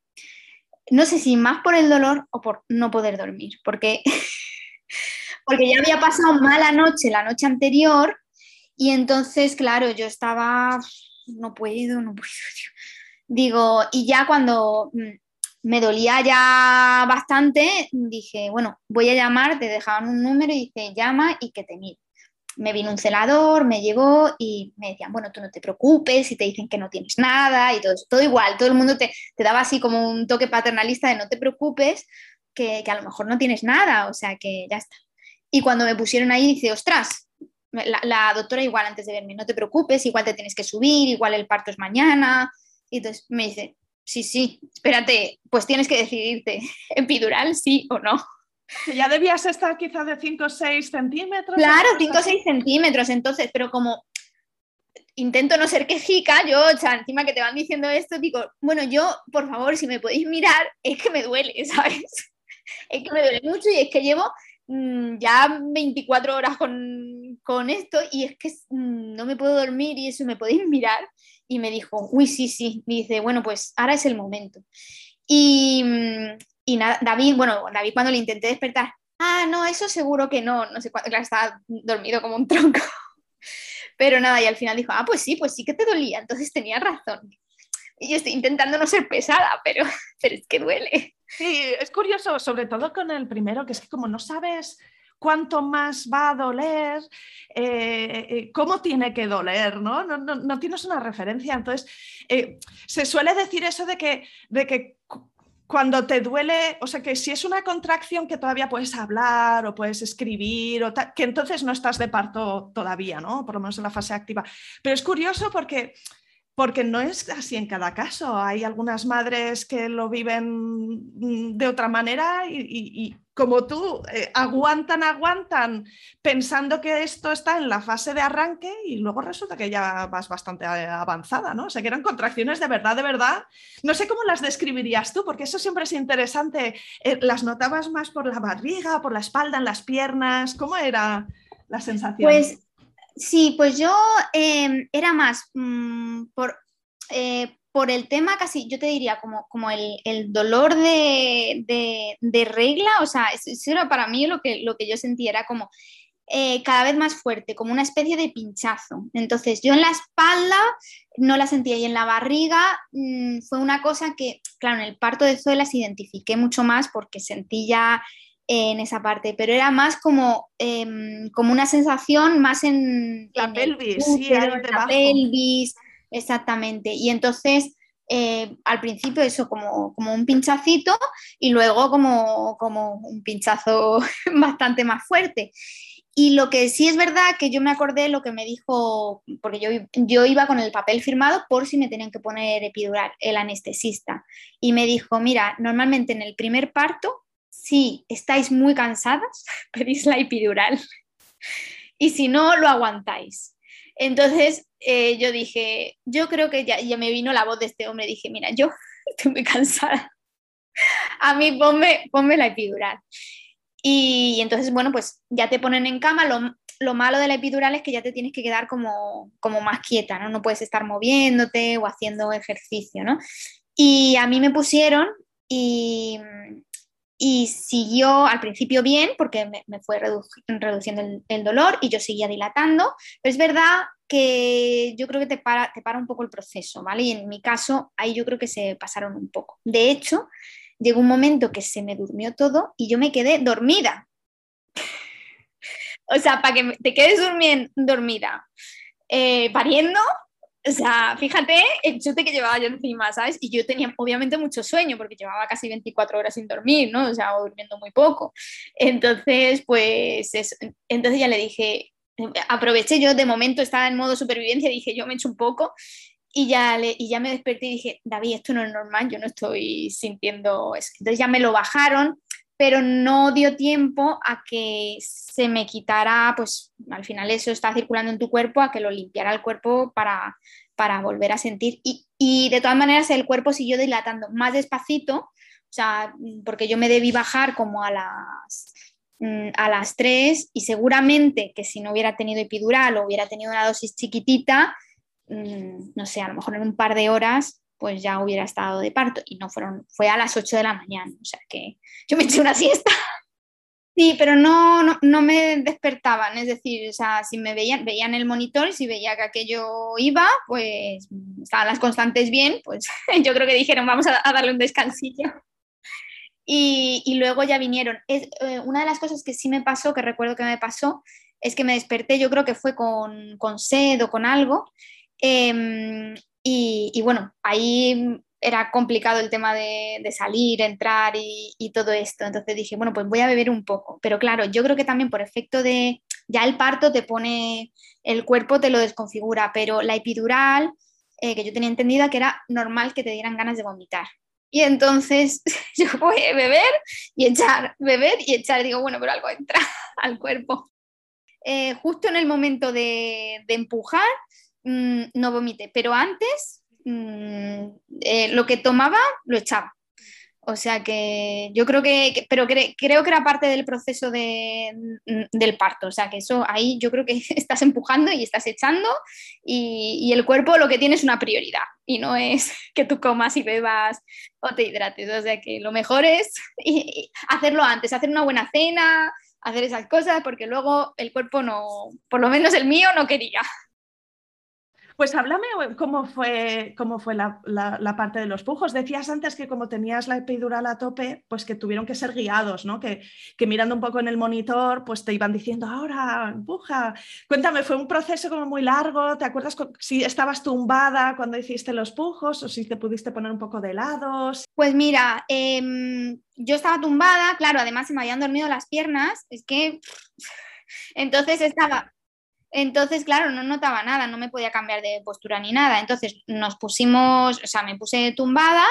[0.91, 4.01] No sé si más por el dolor o por no poder dormir, porque,
[5.45, 8.15] porque ya había pasado mala noche la noche anterior
[8.77, 10.79] y entonces, claro, yo estaba,
[11.27, 12.29] no puedo, no puedo.
[13.27, 15.17] Digo, y ya cuando mm,
[15.63, 20.93] me dolía ya bastante, dije, bueno, voy a llamar, te dejaban un número y dice,
[20.95, 21.99] llama y que te mire.
[22.57, 26.37] Me vino un celador, me llegó y me decían, bueno, tú no te preocupes, y
[26.37, 29.43] te dicen que no tienes nada y todo todo igual, todo el mundo te, te
[29.43, 32.07] daba así como un toque paternalista de no te preocupes,
[32.53, 34.95] que, que a lo mejor no tienes nada, o sea que ya está.
[35.51, 37.24] Y cuando me pusieron ahí, dice, ostras,
[37.83, 41.33] la, doctora igual antes de verme, no te preocupes, igual te tienes que subir, igual
[41.33, 42.51] el parto es mañana.
[42.89, 48.23] Y entonces me dice, sí, sí, espérate, pues tienes que decidirte, epidural, sí o no.
[48.93, 51.55] Ya debías estar quizá de 5 o 6 centímetros.
[51.55, 54.03] Claro, 5 o 6 centímetros, entonces, pero como
[55.15, 58.83] intento no ser quejica, yo, o sea, encima que te van diciendo esto, digo, bueno,
[58.83, 62.31] yo, por favor, si me podéis mirar, es que me duele, ¿sabes?
[62.89, 64.23] Es que me duele mucho y es que llevo
[64.67, 70.25] ya 24 horas con, esto y es que mm, no me puedo dormir y eso
[70.25, 71.07] me podéis mirar.
[71.47, 72.83] Y me dijo, uy, sí, sí.
[72.87, 74.61] Me dice, bueno, pues ahora es el momento.
[75.27, 80.29] Y, mm, y nada, David, bueno, David cuando le intenté despertar, ah, no, eso seguro
[80.29, 82.79] que no, no sé cuánto, claro, estaba dormido como un tronco.
[83.97, 86.51] Pero nada, y al final dijo, ah, pues sí, pues sí que te dolía, entonces
[86.51, 87.29] tenía razón.
[87.99, 89.85] Y yo estoy intentando no ser pesada, pero,
[90.21, 91.14] pero es que duele.
[91.27, 94.77] Sí, es curioso, sobre todo con el primero, que es que como no sabes
[95.17, 97.01] cuánto más va a doler,
[97.53, 100.05] eh, eh, cómo tiene que doler, ¿no?
[100.05, 101.53] No, tienes una referencia.
[101.55, 101.89] Entonces,
[102.29, 104.97] eh, se suele decir eso de que, de que
[105.67, 109.73] cuando te duele, o sea, que si es una contracción que todavía puedes hablar o
[109.73, 113.45] puedes escribir, o que entonces no estás de parto todavía, ¿no?
[113.45, 114.43] Por lo menos en la fase activa.
[114.83, 115.95] Pero es curioso porque
[116.55, 118.37] porque no es así en cada caso.
[118.37, 125.85] Hay algunas madres que lo viven de otra manera y, como tú, eh, aguantan, aguantan
[126.21, 130.29] pensando que esto está en la fase de arranque y luego resulta que ya vas
[130.29, 131.65] bastante eh, avanzada, ¿no?
[131.65, 133.43] O sea, que eran contracciones de verdad, de verdad.
[133.83, 136.75] No sé cómo las describirías tú, porque eso siempre es interesante.
[137.03, 140.55] Eh, ¿Las notabas más por la barriga, por la espalda, en las piernas?
[140.55, 141.27] ¿Cómo era
[141.67, 142.31] la sensación?
[142.31, 142.64] Pues
[143.15, 143.95] Sí, pues yo
[144.33, 146.57] em, era más mm, por,
[147.09, 152.17] eh, por el tema casi, yo te diría, como, como el, dolor de,
[152.51, 155.69] regla, o sea, eso era para mí lo que, lo que yo sentía, era como
[156.27, 159.05] eh, cada vez más fuerte, como una especie de pinchazo.
[159.13, 160.57] Entonces yo en la espalda
[161.17, 164.97] no la sentía y en la barriga mm, fue una cosa que, claro, en el
[164.97, 168.01] parto de Zoe las identifiqué mucho más porque sentía
[168.47, 174.05] en esa parte, pero era más como, em, como una sensación más en la pelvis,
[174.05, 175.75] sí, la pelvis,
[176.11, 176.93] exactamente.
[176.93, 177.75] Y entonces,
[178.07, 180.95] eh, al principio eso como, como, un pinchacito
[181.39, 183.99] y luego como, como un pinchazo
[184.35, 185.51] bastante más fuerte.
[186.17, 189.59] Y lo que sí es verdad que yo me acordé lo que me dijo, porque
[189.59, 193.35] yo, yo iba con el papel firmado por si me tenían que poner epidural, el
[193.35, 194.23] anestesista.
[194.61, 197.24] Y me dijo, mira, normalmente en el primer parto
[197.61, 200.79] si estáis muy cansadas, pedís la epidural.
[201.97, 203.55] Y si no, lo aguantáis.
[203.95, 207.87] Entonces eh, yo dije, yo creo que ya, ya me vino la voz de este
[207.87, 208.05] hombre.
[208.05, 208.69] Dije, mira, yo
[209.05, 210.11] estoy muy cansada.
[211.21, 212.99] A mí ponme, ponme la epidural.
[213.81, 216.25] Y, entonces, bueno, pues ya te ponen en cama.
[216.79, 219.79] Lo, malo de la epidural es que ya te tienes que quedar como, como más
[219.79, 220.29] quieta, ¿no?
[220.29, 223.19] No puedes estar moviéndote o haciendo ejercicio, ¿no?
[223.75, 225.07] Y a mí me pusieron
[225.47, 226.19] y,
[227.17, 232.93] y siguió al principio bien porque me, fue reduciendo el, dolor y yo seguía dilatando,
[233.21, 236.83] pero es verdad que yo creo que te para, te para un poco el proceso,
[236.83, 237.03] ¿vale?
[237.03, 239.59] Y en mi caso ahí yo creo que se pasaron un poco.
[239.63, 240.27] De hecho,
[240.79, 244.07] llegó un momento que se me durmió todo y yo me quedé dormida.
[246.05, 247.19] o sea, para que te quedes
[247.75, 248.47] dormida,
[249.07, 249.99] eh, pariendo,
[250.67, 253.37] o sea, fíjate el chute que llevaba yo encima, ¿sabes?
[253.39, 257.09] Y yo tenía obviamente mucho sueño porque llevaba casi 24 horas sin dormir, ¿no?
[257.09, 258.33] O sea, durmiendo muy poco.
[258.75, 260.31] Entonces, pues,
[260.89, 261.91] entonces ya le dije,
[262.49, 265.73] aproveché yo, de momento estaba en modo supervivencia, dije, yo me echo un poco
[266.33, 269.19] y ya, le, y ya me desperté y dije, David, esto no es normal, yo
[269.19, 270.89] no estoy sintiendo eso.
[270.99, 272.19] Entonces ya me lo bajaron,
[272.57, 278.11] pero no dio tiempo a que se me quitara, pues al final eso está circulando
[278.11, 280.37] en tu cuerpo, a que lo limpiara el cuerpo para,
[280.75, 281.81] para volver a sentir.
[281.83, 286.13] Y, y, de todas maneras el cuerpo siguió dilatando más despacito, o sea,
[286.45, 288.73] porque yo me debí bajar como a las,
[289.19, 293.51] mm, a las 3 y seguramente que si no hubiera tenido epidural o hubiera tenido
[293.51, 294.77] una dosis chiquitita,
[295.27, 298.79] mm, no sé, a lo mejor en un par de horas pues ya hubiera estado
[298.79, 301.77] de parto y no fueron, fue a las 8 de la mañana, o sea que
[302.07, 302.91] yo me eché una siesta.
[303.97, 308.25] Sí, pero no, no, me despertaban, es decir, o sea, si me veían, veían el
[308.25, 311.07] monitor y si veía que aquello iba, pues
[311.41, 312.85] estaban las constantes bien, pues
[313.23, 315.31] yo creo que dijeron vamos a, darle un descansillo.
[316.45, 317.97] Y, y luego ya vinieron.
[318.07, 321.01] Es, eh, una de las cosas que sí me pasó, que recuerdo que me pasó,
[321.39, 324.71] es que me desperté, yo creo que fue con, con sed o con algo,
[325.21, 326.15] eh,
[326.47, 332.23] y, bueno, ahí era complicado el tema de, salir, entrar y, todo esto.
[332.23, 333.97] Entonces dije, bueno, pues voy a beber un poco.
[334.01, 338.25] Pero claro, yo creo que también por efecto de, ya el parto te pone, el
[338.25, 340.71] cuerpo te lo desconfigura, pero la epidural,
[341.19, 344.05] eh, que yo tenía entendida que era normal que te dieran ganas de vomitar.
[344.51, 345.41] Y entonces
[345.75, 346.73] yo voy a beber
[347.15, 348.61] y echar, beber y echar.
[348.61, 349.59] Digo, bueno, pero algo entra
[349.97, 350.69] al cuerpo.
[351.43, 354.07] Eh, justo en el momento de, de empujar,
[354.65, 357.67] Mm, no vomité, pero antes mm,
[358.01, 359.75] eh, lo que tomaba lo echaba.
[360.47, 365.57] O sea que yo creo que, pero creo que era parte del proceso mm, del
[365.57, 365.87] parto.
[365.87, 368.89] O sea que eso ahí yo creo que estás empujando y estás echando
[369.43, 373.37] y, el cuerpo lo que tiene es una prioridad y no es que tú comas
[373.37, 373.99] y bebas
[374.39, 375.09] o te hidrates.
[375.09, 376.33] O sea que lo mejor es
[377.29, 382.19] hacerlo antes, hacer una buena cena, hacer esas cosas porque luego el cuerpo no, por
[382.19, 383.41] lo menos el mío no quería.
[384.95, 385.45] Pues háblame
[385.77, 388.71] cómo fue, cómo fue la, parte de los pujos.
[388.71, 392.65] Decías antes que como tenías la epidural a tope, pues que tuvieron que ser guiados,
[392.65, 392.79] ¿no?
[392.79, 393.01] Que,
[393.45, 396.93] mirando un poco en el monitor, pues te iban diciendo, ahora, empuja.
[397.27, 399.17] Cuéntame, ¿fue un proceso como muy largo?
[399.17, 403.39] ¿Te acuerdas si estabas tumbada cuando hiciste los pujos o si te pudiste poner un
[403.39, 404.45] poco de lados?
[404.55, 409.43] Pues mira, em, yo estaba tumbada, claro, además se me habían dormido las piernas, es
[409.45, 409.81] que...
[410.95, 411.93] Entonces estaba,
[412.55, 415.81] entonces, claro, no notaba nada, no me podía cambiar de postura ni nada.
[415.81, 418.65] Entonces nos pusimos, o sea, me puse tumbada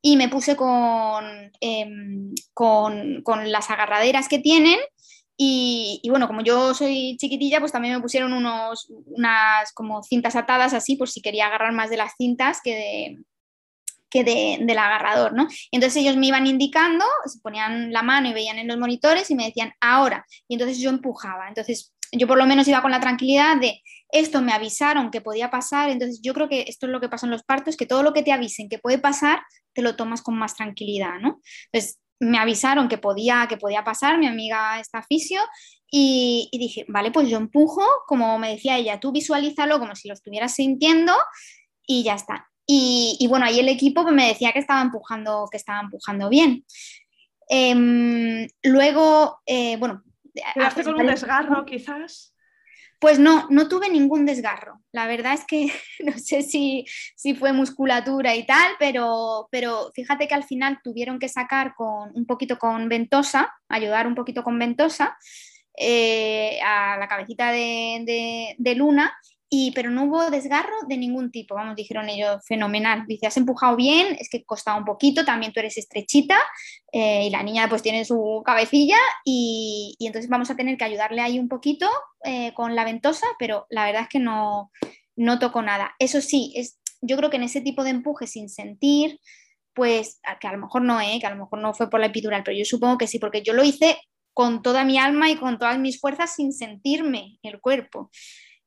[0.00, 4.78] y me puse con, em, con, las agarraderas que tienen.
[5.36, 10.72] Y, bueno, como yo soy chiquitilla, pues también me pusieron unos, unas como cintas atadas
[10.72, 13.24] así, por si quería agarrar más de las cintas que de,
[14.14, 15.48] que del agarrador, ¿no?
[15.72, 19.34] entonces ellos me iban indicando, se ponían la mano y veían en los monitores y
[19.34, 20.24] me decían, ahora.
[20.46, 21.48] Y entonces yo empujaba.
[21.48, 25.50] Entonces yo por lo menos iba con la tranquilidad de esto me avisaron que podía
[25.50, 28.02] pasar, entonces yo creo que esto es lo que pasa en los partos, que todo
[28.02, 31.40] lo que te avisen que puede pasar, te lo tomas con más tranquilidad, ¿no?
[31.72, 35.40] Entonces me avisaron que podía, que podía pasar, mi amiga está fisio,
[35.96, 40.14] y, dije, vale, pues yo empujo, como me decía ella, tú visualízalo como si lo
[40.14, 41.12] estuvieras sintiendo
[41.86, 42.50] y ya está.
[42.66, 46.64] Y, bueno, ahí el equipo me decía que estaba empujando, que estaba empujando bien.
[47.48, 50.02] Em, luego, eh, bueno,
[50.54, 52.34] ¿Quedaste con un desgarro quizás?
[52.98, 54.80] Pues no, no tuve ningún desgarro.
[54.92, 55.72] La verdad es que
[56.04, 61.18] no sé si, si fue musculatura y tal, pero, pero fíjate que al final tuvieron
[61.18, 65.16] que sacar con un poquito con ventosa, ayudar un poquito con ventosa
[65.76, 69.12] eh, a la cabecita de, de Luna
[69.74, 73.04] pero no hubo desgarro de ningún tipo, vamos, dijeron ellos, fenomenal.
[73.06, 76.36] Dice, has empujado bien, es que costaba un poquito, también tú eres estrechita
[76.92, 81.20] eh, y la niña pues tiene su cabecilla y, entonces vamos a tener que ayudarle
[81.20, 81.88] ahí un poquito
[82.24, 84.70] eh, con la ventosa, pero la verdad es que no,
[85.16, 85.94] no tocó nada.
[85.98, 89.20] Eso sí, es, yo creo que en ese tipo de empuje sin sentir,
[89.74, 91.18] pues que a lo mejor no, ¿eh?
[91.20, 93.42] que a lo mejor no fue por la epidural, pero yo supongo que sí, porque
[93.42, 93.98] yo lo hice
[94.32, 98.10] con toda mi alma y con todas mis fuerzas sin sentirme el cuerpo.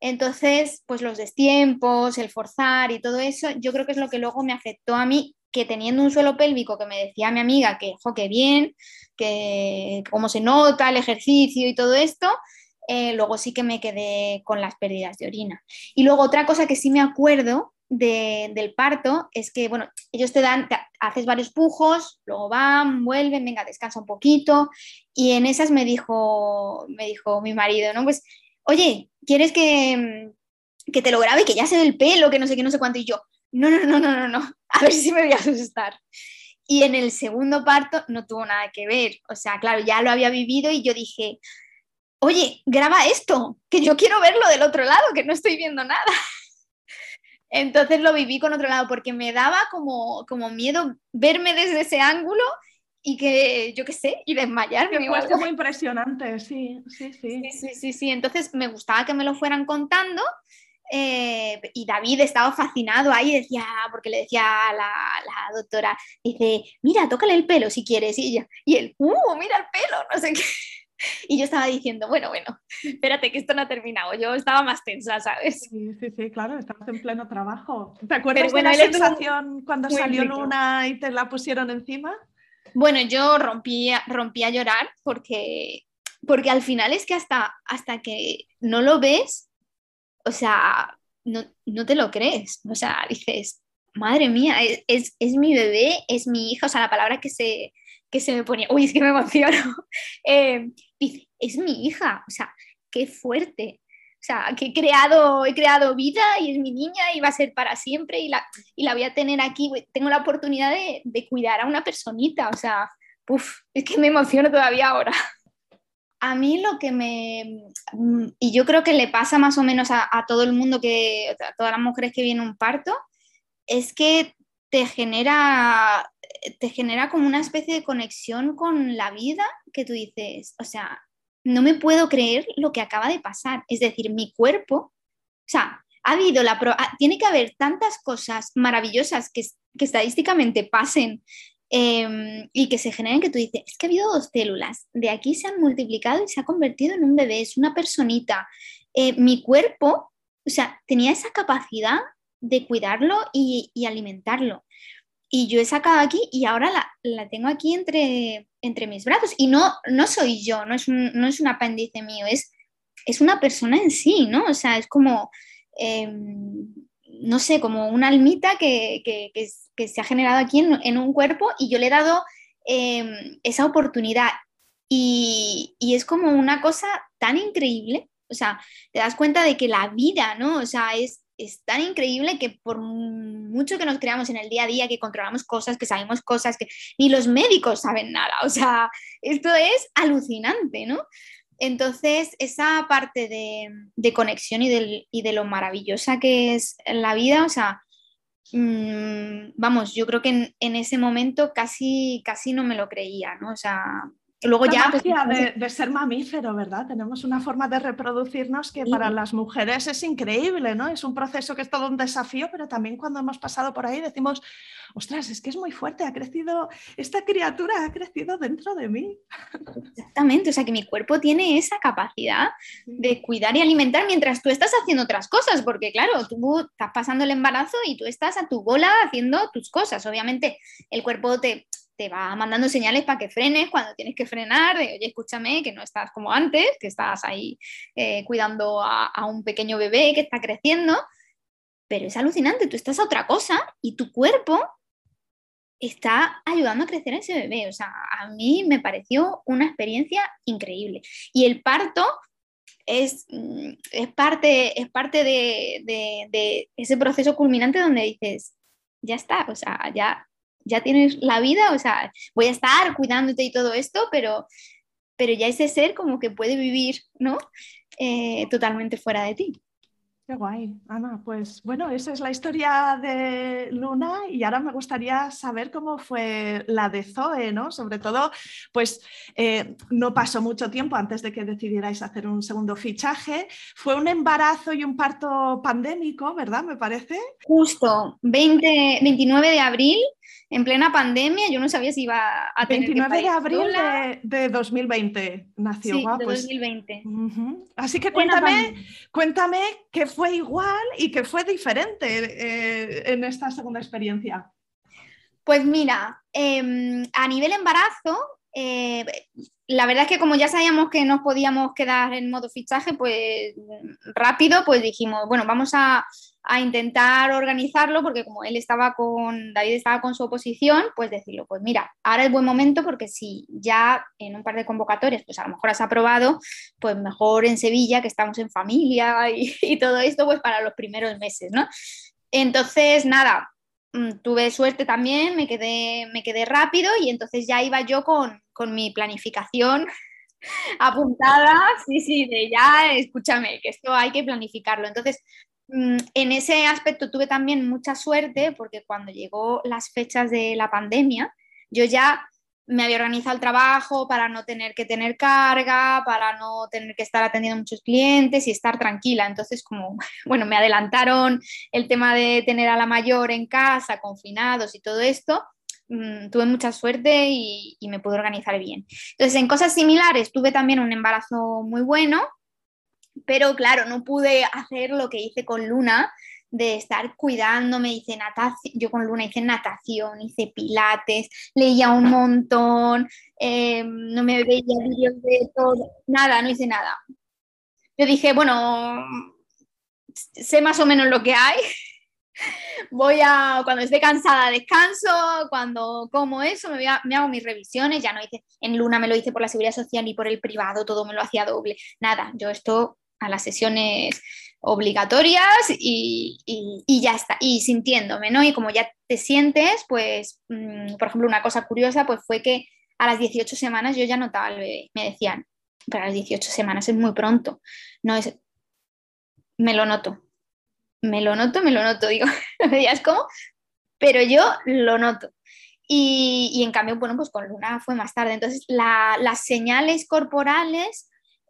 [0.00, 4.18] Entonces, pues los destiempos, el forzar y todo eso, yo creo que es lo que
[4.18, 7.78] luego me afectó a mí, que teniendo un suelo pélvico que me decía mi amiga
[7.78, 8.74] que, jo, que bien,
[9.16, 12.28] que cómo se nota el ejercicio y todo esto,
[12.86, 15.62] eh, luego sí que me quedé con las pérdidas de orina.
[15.94, 20.40] Y luego otra cosa que sí me acuerdo del parto es que, bueno, ellos te
[20.40, 20.68] dan,
[21.00, 24.70] haces varios pujos, luego van, vuelven, venga, descansa un poquito.
[25.14, 28.04] Y en esas me dijo, me dijo mi marido, ¿no?
[28.04, 28.22] Pues,
[28.68, 30.30] oye, ¿quieres que,
[30.92, 32.70] que te lo grabe, que ya se ve el pelo, que no sé qué, no
[32.70, 32.98] sé cuánto?
[32.98, 35.98] Y yo, no, no, no, no, no, no, a ver si me voy a asustar.
[36.66, 39.16] Y en el segundo parto no tuvo nada que ver.
[39.30, 41.38] O sea, claro, ya lo había vivido y yo dije,
[42.18, 46.04] oye, graba esto, que yo quiero verlo del otro lado, que no estoy viendo nada.
[47.50, 52.00] Entonces lo viví con otro lado porque me daba como, como miedo verme desde ese
[52.00, 52.44] ángulo
[53.08, 54.98] y que, yo qué sé, y desmayarme.
[55.08, 57.42] Fue muy impresionante, sí, sí, sí.
[57.50, 60.22] Sí, sí, sí, Entonces me gustaba que me lo fueran contando
[60.90, 64.92] eh, y David estaba fascinado ahí, decía, porque le decía a la,
[65.24, 69.56] la, doctora, dice, mira, tócale el pelo si quieres, y ella, y él, ¡uh, mira
[69.56, 69.96] el pelo!
[70.12, 70.42] No sé qué.
[71.28, 74.14] Y yo estaba diciendo, bueno, bueno, espérate que esto no ha terminado.
[74.14, 75.60] Yo estaba más tensa, ¿sabes?
[75.60, 77.94] Sí, sí, sí, claro, estabas en pleno trabajo.
[78.08, 82.16] ¿Te acuerdas de la sensación cuando salió Luna y te la pusieron encima?
[82.74, 85.82] Bueno, yo rompí, rompí a llorar porque,
[86.26, 89.50] porque al final es que hasta, hasta que no lo ves,
[90.24, 92.60] o sea, no, no te lo crees.
[92.68, 93.62] O sea, dices,
[93.94, 94.56] madre mía,
[94.86, 97.72] es, es, mi bebé, es mi hija, o sea, la palabra que se,
[98.10, 99.74] que se me ponía, uy, es que me emociono,
[100.24, 102.52] eh, dice, es mi hija, o sea,
[102.90, 103.80] qué fuerte,
[104.28, 107.54] sea, que he creado, he creado vida y es mi niña y va a ser
[107.54, 111.28] para siempre y la, y la voy a tener aquí, tengo la oportunidad de, de
[111.28, 112.88] cuidar a una personita, o sea,
[113.28, 115.12] uf, es que me emociono todavía ahora.
[116.20, 117.62] A mí lo que me,
[118.40, 121.30] y yo creo que le pasa más o menos a, a todo el mundo, que,
[121.30, 122.92] a todas las mujeres que vienen un parto,
[123.66, 124.34] es que
[124.70, 126.10] te genera,
[126.58, 131.00] te genera como una especie de conexión con la vida que tú dices, o sea,
[131.48, 133.64] no me puedo creer lo que acaba de pasar.
[133.68, 134.92] Es decir, mi cuerpo, o
[135.46, 136.60] sea, ha habido la
[136.98, 139.42] tiene que haber tantas cosas maravillosas que,
[139.78, 141.22] estadísticamente pasen
[141.70, 145.10] em, y que se generen que tú dices, es que ha habido dos células, de
[145.10, 148.48] aquí se han multiplicado y se ha convertido en un bebé, es una personita.
[148.94, 150.10] Eh, mi cuerpo,
[150.46, 152.00] o sea, tenía esa capacidad
[152.40, 154.64] de cuidarlo y, alimentarlo.
[155.30, 156.70] Y yo he sacado aquí y ahora
[157.02, 159.34] la, tengo aquí entre, entre mis brazos.
[159.36, 162.50] Y no, no soy yo, no es un, no es un apéndice mío, es,
[163.04, 164.44] es una persona en sí, ¿no?
[164.44, 165.30] O sea, es como,
[165.76, 166.74] em,
[167.20, 169.02] no sé, como una almita que,
[169.86, 172.24] se ha generado aquí en, un cuerpo y yo le he dado
[172.64, 174.30] em, esa oportunidad.
[174.88, 176.86] Y, y, es como una cosa
[177.18, 178.60] tan increíble, o sea,
[178.92, 180.58] te das cuenta de que la vida, ¿no?
[180.58, 184.64] O sea, es, es tan increíble que por mucho que nos creamos en el día
[184.64, 186.66] a día, que controlamos cosas, que sabemos cosas, que
[186.98, 188.34] ni los médicos saben nada.
[188.44, 188.90] O sea,
[189.22, 191.02] esto es alucinante, ¿no?
[191.58, 197.82] Entonces, esa parte de, conexión y, de lo maravillosa que es la vida, o sea,
[198.52, 203.34] mm, vamos, yo creo que en, en, ese momento casi, casi no me lo creía,
[203.40, 203.52] ¿no?
[203.52, 203.82] O sea,
[204.42, 204.88] Luego ya.
[204.90, 206.86] Pues, de, ser mamífero, ¿verdad?
[206.86, 210.86] Tenemos una forma de reproducirnos que para las mujeres es increíble, ¿no?
[210.88, 214.00] Es un proceso que es todo un desafío, pero también cuando hemos pasado por ahí
[214.00, 214.40] decimos,
[214.94, 219.18] ostras, es que es muy fuerte, ha crecido, esta criatura ha crecido dentro de mí.
[219.96, 222.50] Exactamente, o sea que mi cuerpo tiene esa capacidad
[222.86, 227.24] de cuidar y alimentar mientras tú estás haciendo otras cosas, porque claro, tú estás pasando
[227.24, 230.06] el embarazo y tú estás a tu bola haciendo tus cosas.
[230.06, 230.58] Obviamente
[230.90, 231.67] el cuerpo te
[231.98, 235.72] te va mandando señales para que frenes cuando tienes que frenar, de oye, escúchame, que
[235.72, 237.58] no estás como antes, que estás ahí
[237.96, 240.96] eh, cuidando a, un pequeño bebé que está creciendo,
[241.88, 244.64] pero es alucinante, tú estás a otra cosa y tu cuerpo
[245.80, 247.66] está ayudando a crecer a ese bebé.
[247.68, 251.02] O sea, a mí me pareció una experiencia increíble.
[251.32, 252.06] Y el parto
[252.86, 255.82] es, mm, es parte, es parte de,
[256.30, 258.54] de ese proceso culminante donde dices,
[259.02, 260.28] ya está, o sea, ya
[260.64, 264.46] ya tienes la vida, o sea, voy a estar cuidándote y todo esto, pero,
[265.16, 267.38] pero ya ese ser como que puede vivir, ¿no?
[267.98, 269.62] Eh, totalmente fuera de ti.
[270.28, 271.22] Qué guay, Ana.
[271.24, 276.66] Pues bueno, esa es la historia de Luna y ahora me gustaría saber cómo fue
[276.68, 277.72] la de Zoe, ¿no?
[277.72, 278.30] Sobre todo,
[278.70, 279.00] pues
[279.36, 283.48] eh, no pasó mucho tiempo antes de que decidierais hacer un segundo fichaje.
[283.74, 286.62] Fue un embarazo y un parto pandémico, ¿verdad?
[286.62, 287.18] Me parece.
[287.46, 289.98] Justo, 20, 29 de abril
[290.50, 293.68] en plena pandemia, yo no sabía si iba a tener 29 de abril
[294.22, 295.94] de, 2020 nació.
[295.96, 297.02] Sí, de 2020.
[297.04, 298.74] Pues Así que cuéntame,
[299.10, 299.60] cuéntame
[299.90, 304.50] qué fue igual y qué fue diferente eh, en esta segunda experiencia.
[305.44, 308.18] Pues mira, em, a nivel embarazo,
[308.54, 309.04] eh,
[309.66, 313.54] la verdad es que como ya sabíamos que nos podíamos quedar en modo fichaje, pues
[314.14, 316.06] rápido, pues dijimos, bueno, vamos a,
[316.42, 321.46] a intentar organizarlo porque como él estaba con, David estaba con su oposición, pues decirlo,
[321.46, 325.38] pues mira, ahora es buen momento porque si ya en un par de convocatorias, pues
[325.38, 326.38] a lo mejor has aprobado,
[326.78, 331.18] pues mejor en Sevilla, que estamos en familia y, todo esto, pues para los primeros
[331.18, 331.68] meses, ¿no?
[332.30, 333.50] Entonces, nada,
[333.92, 338.42] mm, tuve suerte también, me quedé, me quedé rápido y entonces ya iba yo con,
[338.52, 339.86] con mi planificación
[340.78, 341.54] apuntada,
[341.86, 344.86] sí, sí, de ya, escúchame, que esto hay que planificarlo.
[344.88, 345.22] Entonces,
[345.68, 351.34] en ese aspecto tuve también mucha suerte porque cuando llegó las fechas de la pandemia,
[351.70, 352.26] yo ya
[352.68, 357.02] me había organizado el trabajo para no tener que tener carga, para no tener que
[357.02, 359.26] estar atendiendo a muchos clientes y estar tranquila.
[359.26, 359.96] Entonces, como,
[360.26, 361.40] bueno, me adelantaron
[361.72, 365.42] el tema de tener a la mayor en casa, confinados y todo esto,
[365.88, 368.86] mm, tuve mucha suerte y, y me pude organizar bien.
[369.18, 372.20] Entonces, en cosas similares, tuve también un embarazo muy bueno,
[373.26, 376.12] pero claro, no pude hacer lo que hice con Luna,
[376.50, 383.08] de estar cuidándome, hice natación, yo con Luna hice natación, hice pilates, leía un montón,
[383.38, 386.96] eh, no me veía vídeos de todo, nada, no hice nada.
[387.96, 389.04] Yo dije, bueno,
[390.14, 391.60] sé más o menos lo que hay,
[392.90, 398.12] voy a, cuando esté cansada descanso, cuando como eso, me, me, hago mis revisiones, ya
[398.12, 400.84] no hice, en Luna me lo hice por la seguridad social y por el privado,
[400.84, 404.22] todo me lo hacía doble, nada, yo esto a las sesiones
[404.60, 406.38] obligatorias y,
[406.86, 408.42] ya está, y sintiéndome, ¿no?
[408.42, 412.66] Y como ya te sientes, pues, mm, por ejemplo, una cosa curiosa, pues fue que
[412.98, 415.46] a las 18 semanas yo ya notaba al bebé, me decían,
[415.86, 417.60] pero a las 18 semanas es muy pronto,
[418.02, 418.36] no es,
[419.56, 420.22] me lo noto,
[421.02, 422.26] me lo noto, me lo noto, digo,
[422.70, 423.26] me digas cómo,
[423.98, 425.30] pero yo lo noto.
[425.90, 428.34] Y, en cambio, bueno, pues con Luna fue más tarde.
[428.34, 431.07] Entonces, las señales corporales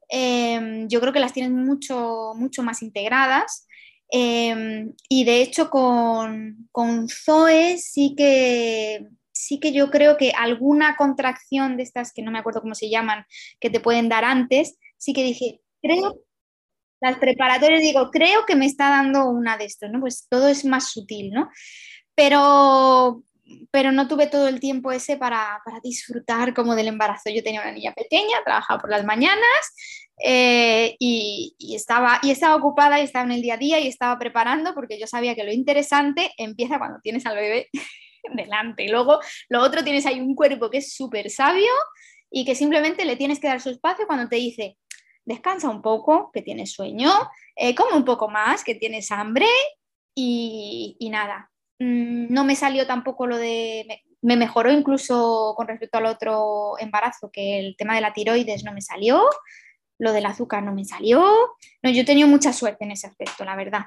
[0.09, 3.67] Em, yo creo que las tienen mucho, mucho más integradas.
[4.11, 10.97] Em, y de hecho con, con, Zoe sí que, sí que yo creo que alguna
[10.97, 13.25] contracción de estas, que no me acuerdo cómo se llaman,
[13.61, 16.23] que te pueden dar antes, sí que dije, creo,
[17.01, 20.01] las preparatorias digo, creo que me está dando una de estos, ¿no?
[20.01, 21.51] Pues todo es más sutil, ¿no?
[22.15, 23.23] Pero,
[23.71, 27.31] pero no tuve todo el tiempo ese para, disfrutar como del embarazo.
[27.31, 29.75] Yo tenía una niña pequeña, trabajaba por las mañanas
[30.25, 34.19] eh, y, estaba, y estaba ocupada y estaba en el día a día y estaba
[34.19, 37.69] preparando porque yo sabía que lo interesante empieza cuando tienes al bebé
[38.35, 38.85] delante.
[38.85, 41.73] Y luego lo otro tienes ahí un cuerpo que es súper sabio
[42.31, 44.77] y que simplemente le tienes que dar su espacio cuando te dice,
[45.25, 47.11] descansa un poco, que tienes sueño,
[47.57, 49.47] eh, come un poco más, que tienes hambre
[50.15, 56.07] y, y nada, no me salió tampoco lo de, me, mejoró incluso con respecto al
[56.07, 59.23] otro embarazo, que el tema de la tiroides no me salió,
[59.99, 61.25] lo del azúcar no me salió.
[61.83, 63.87] No, yo he tenido mucha suerte en ese aspecto, la verdad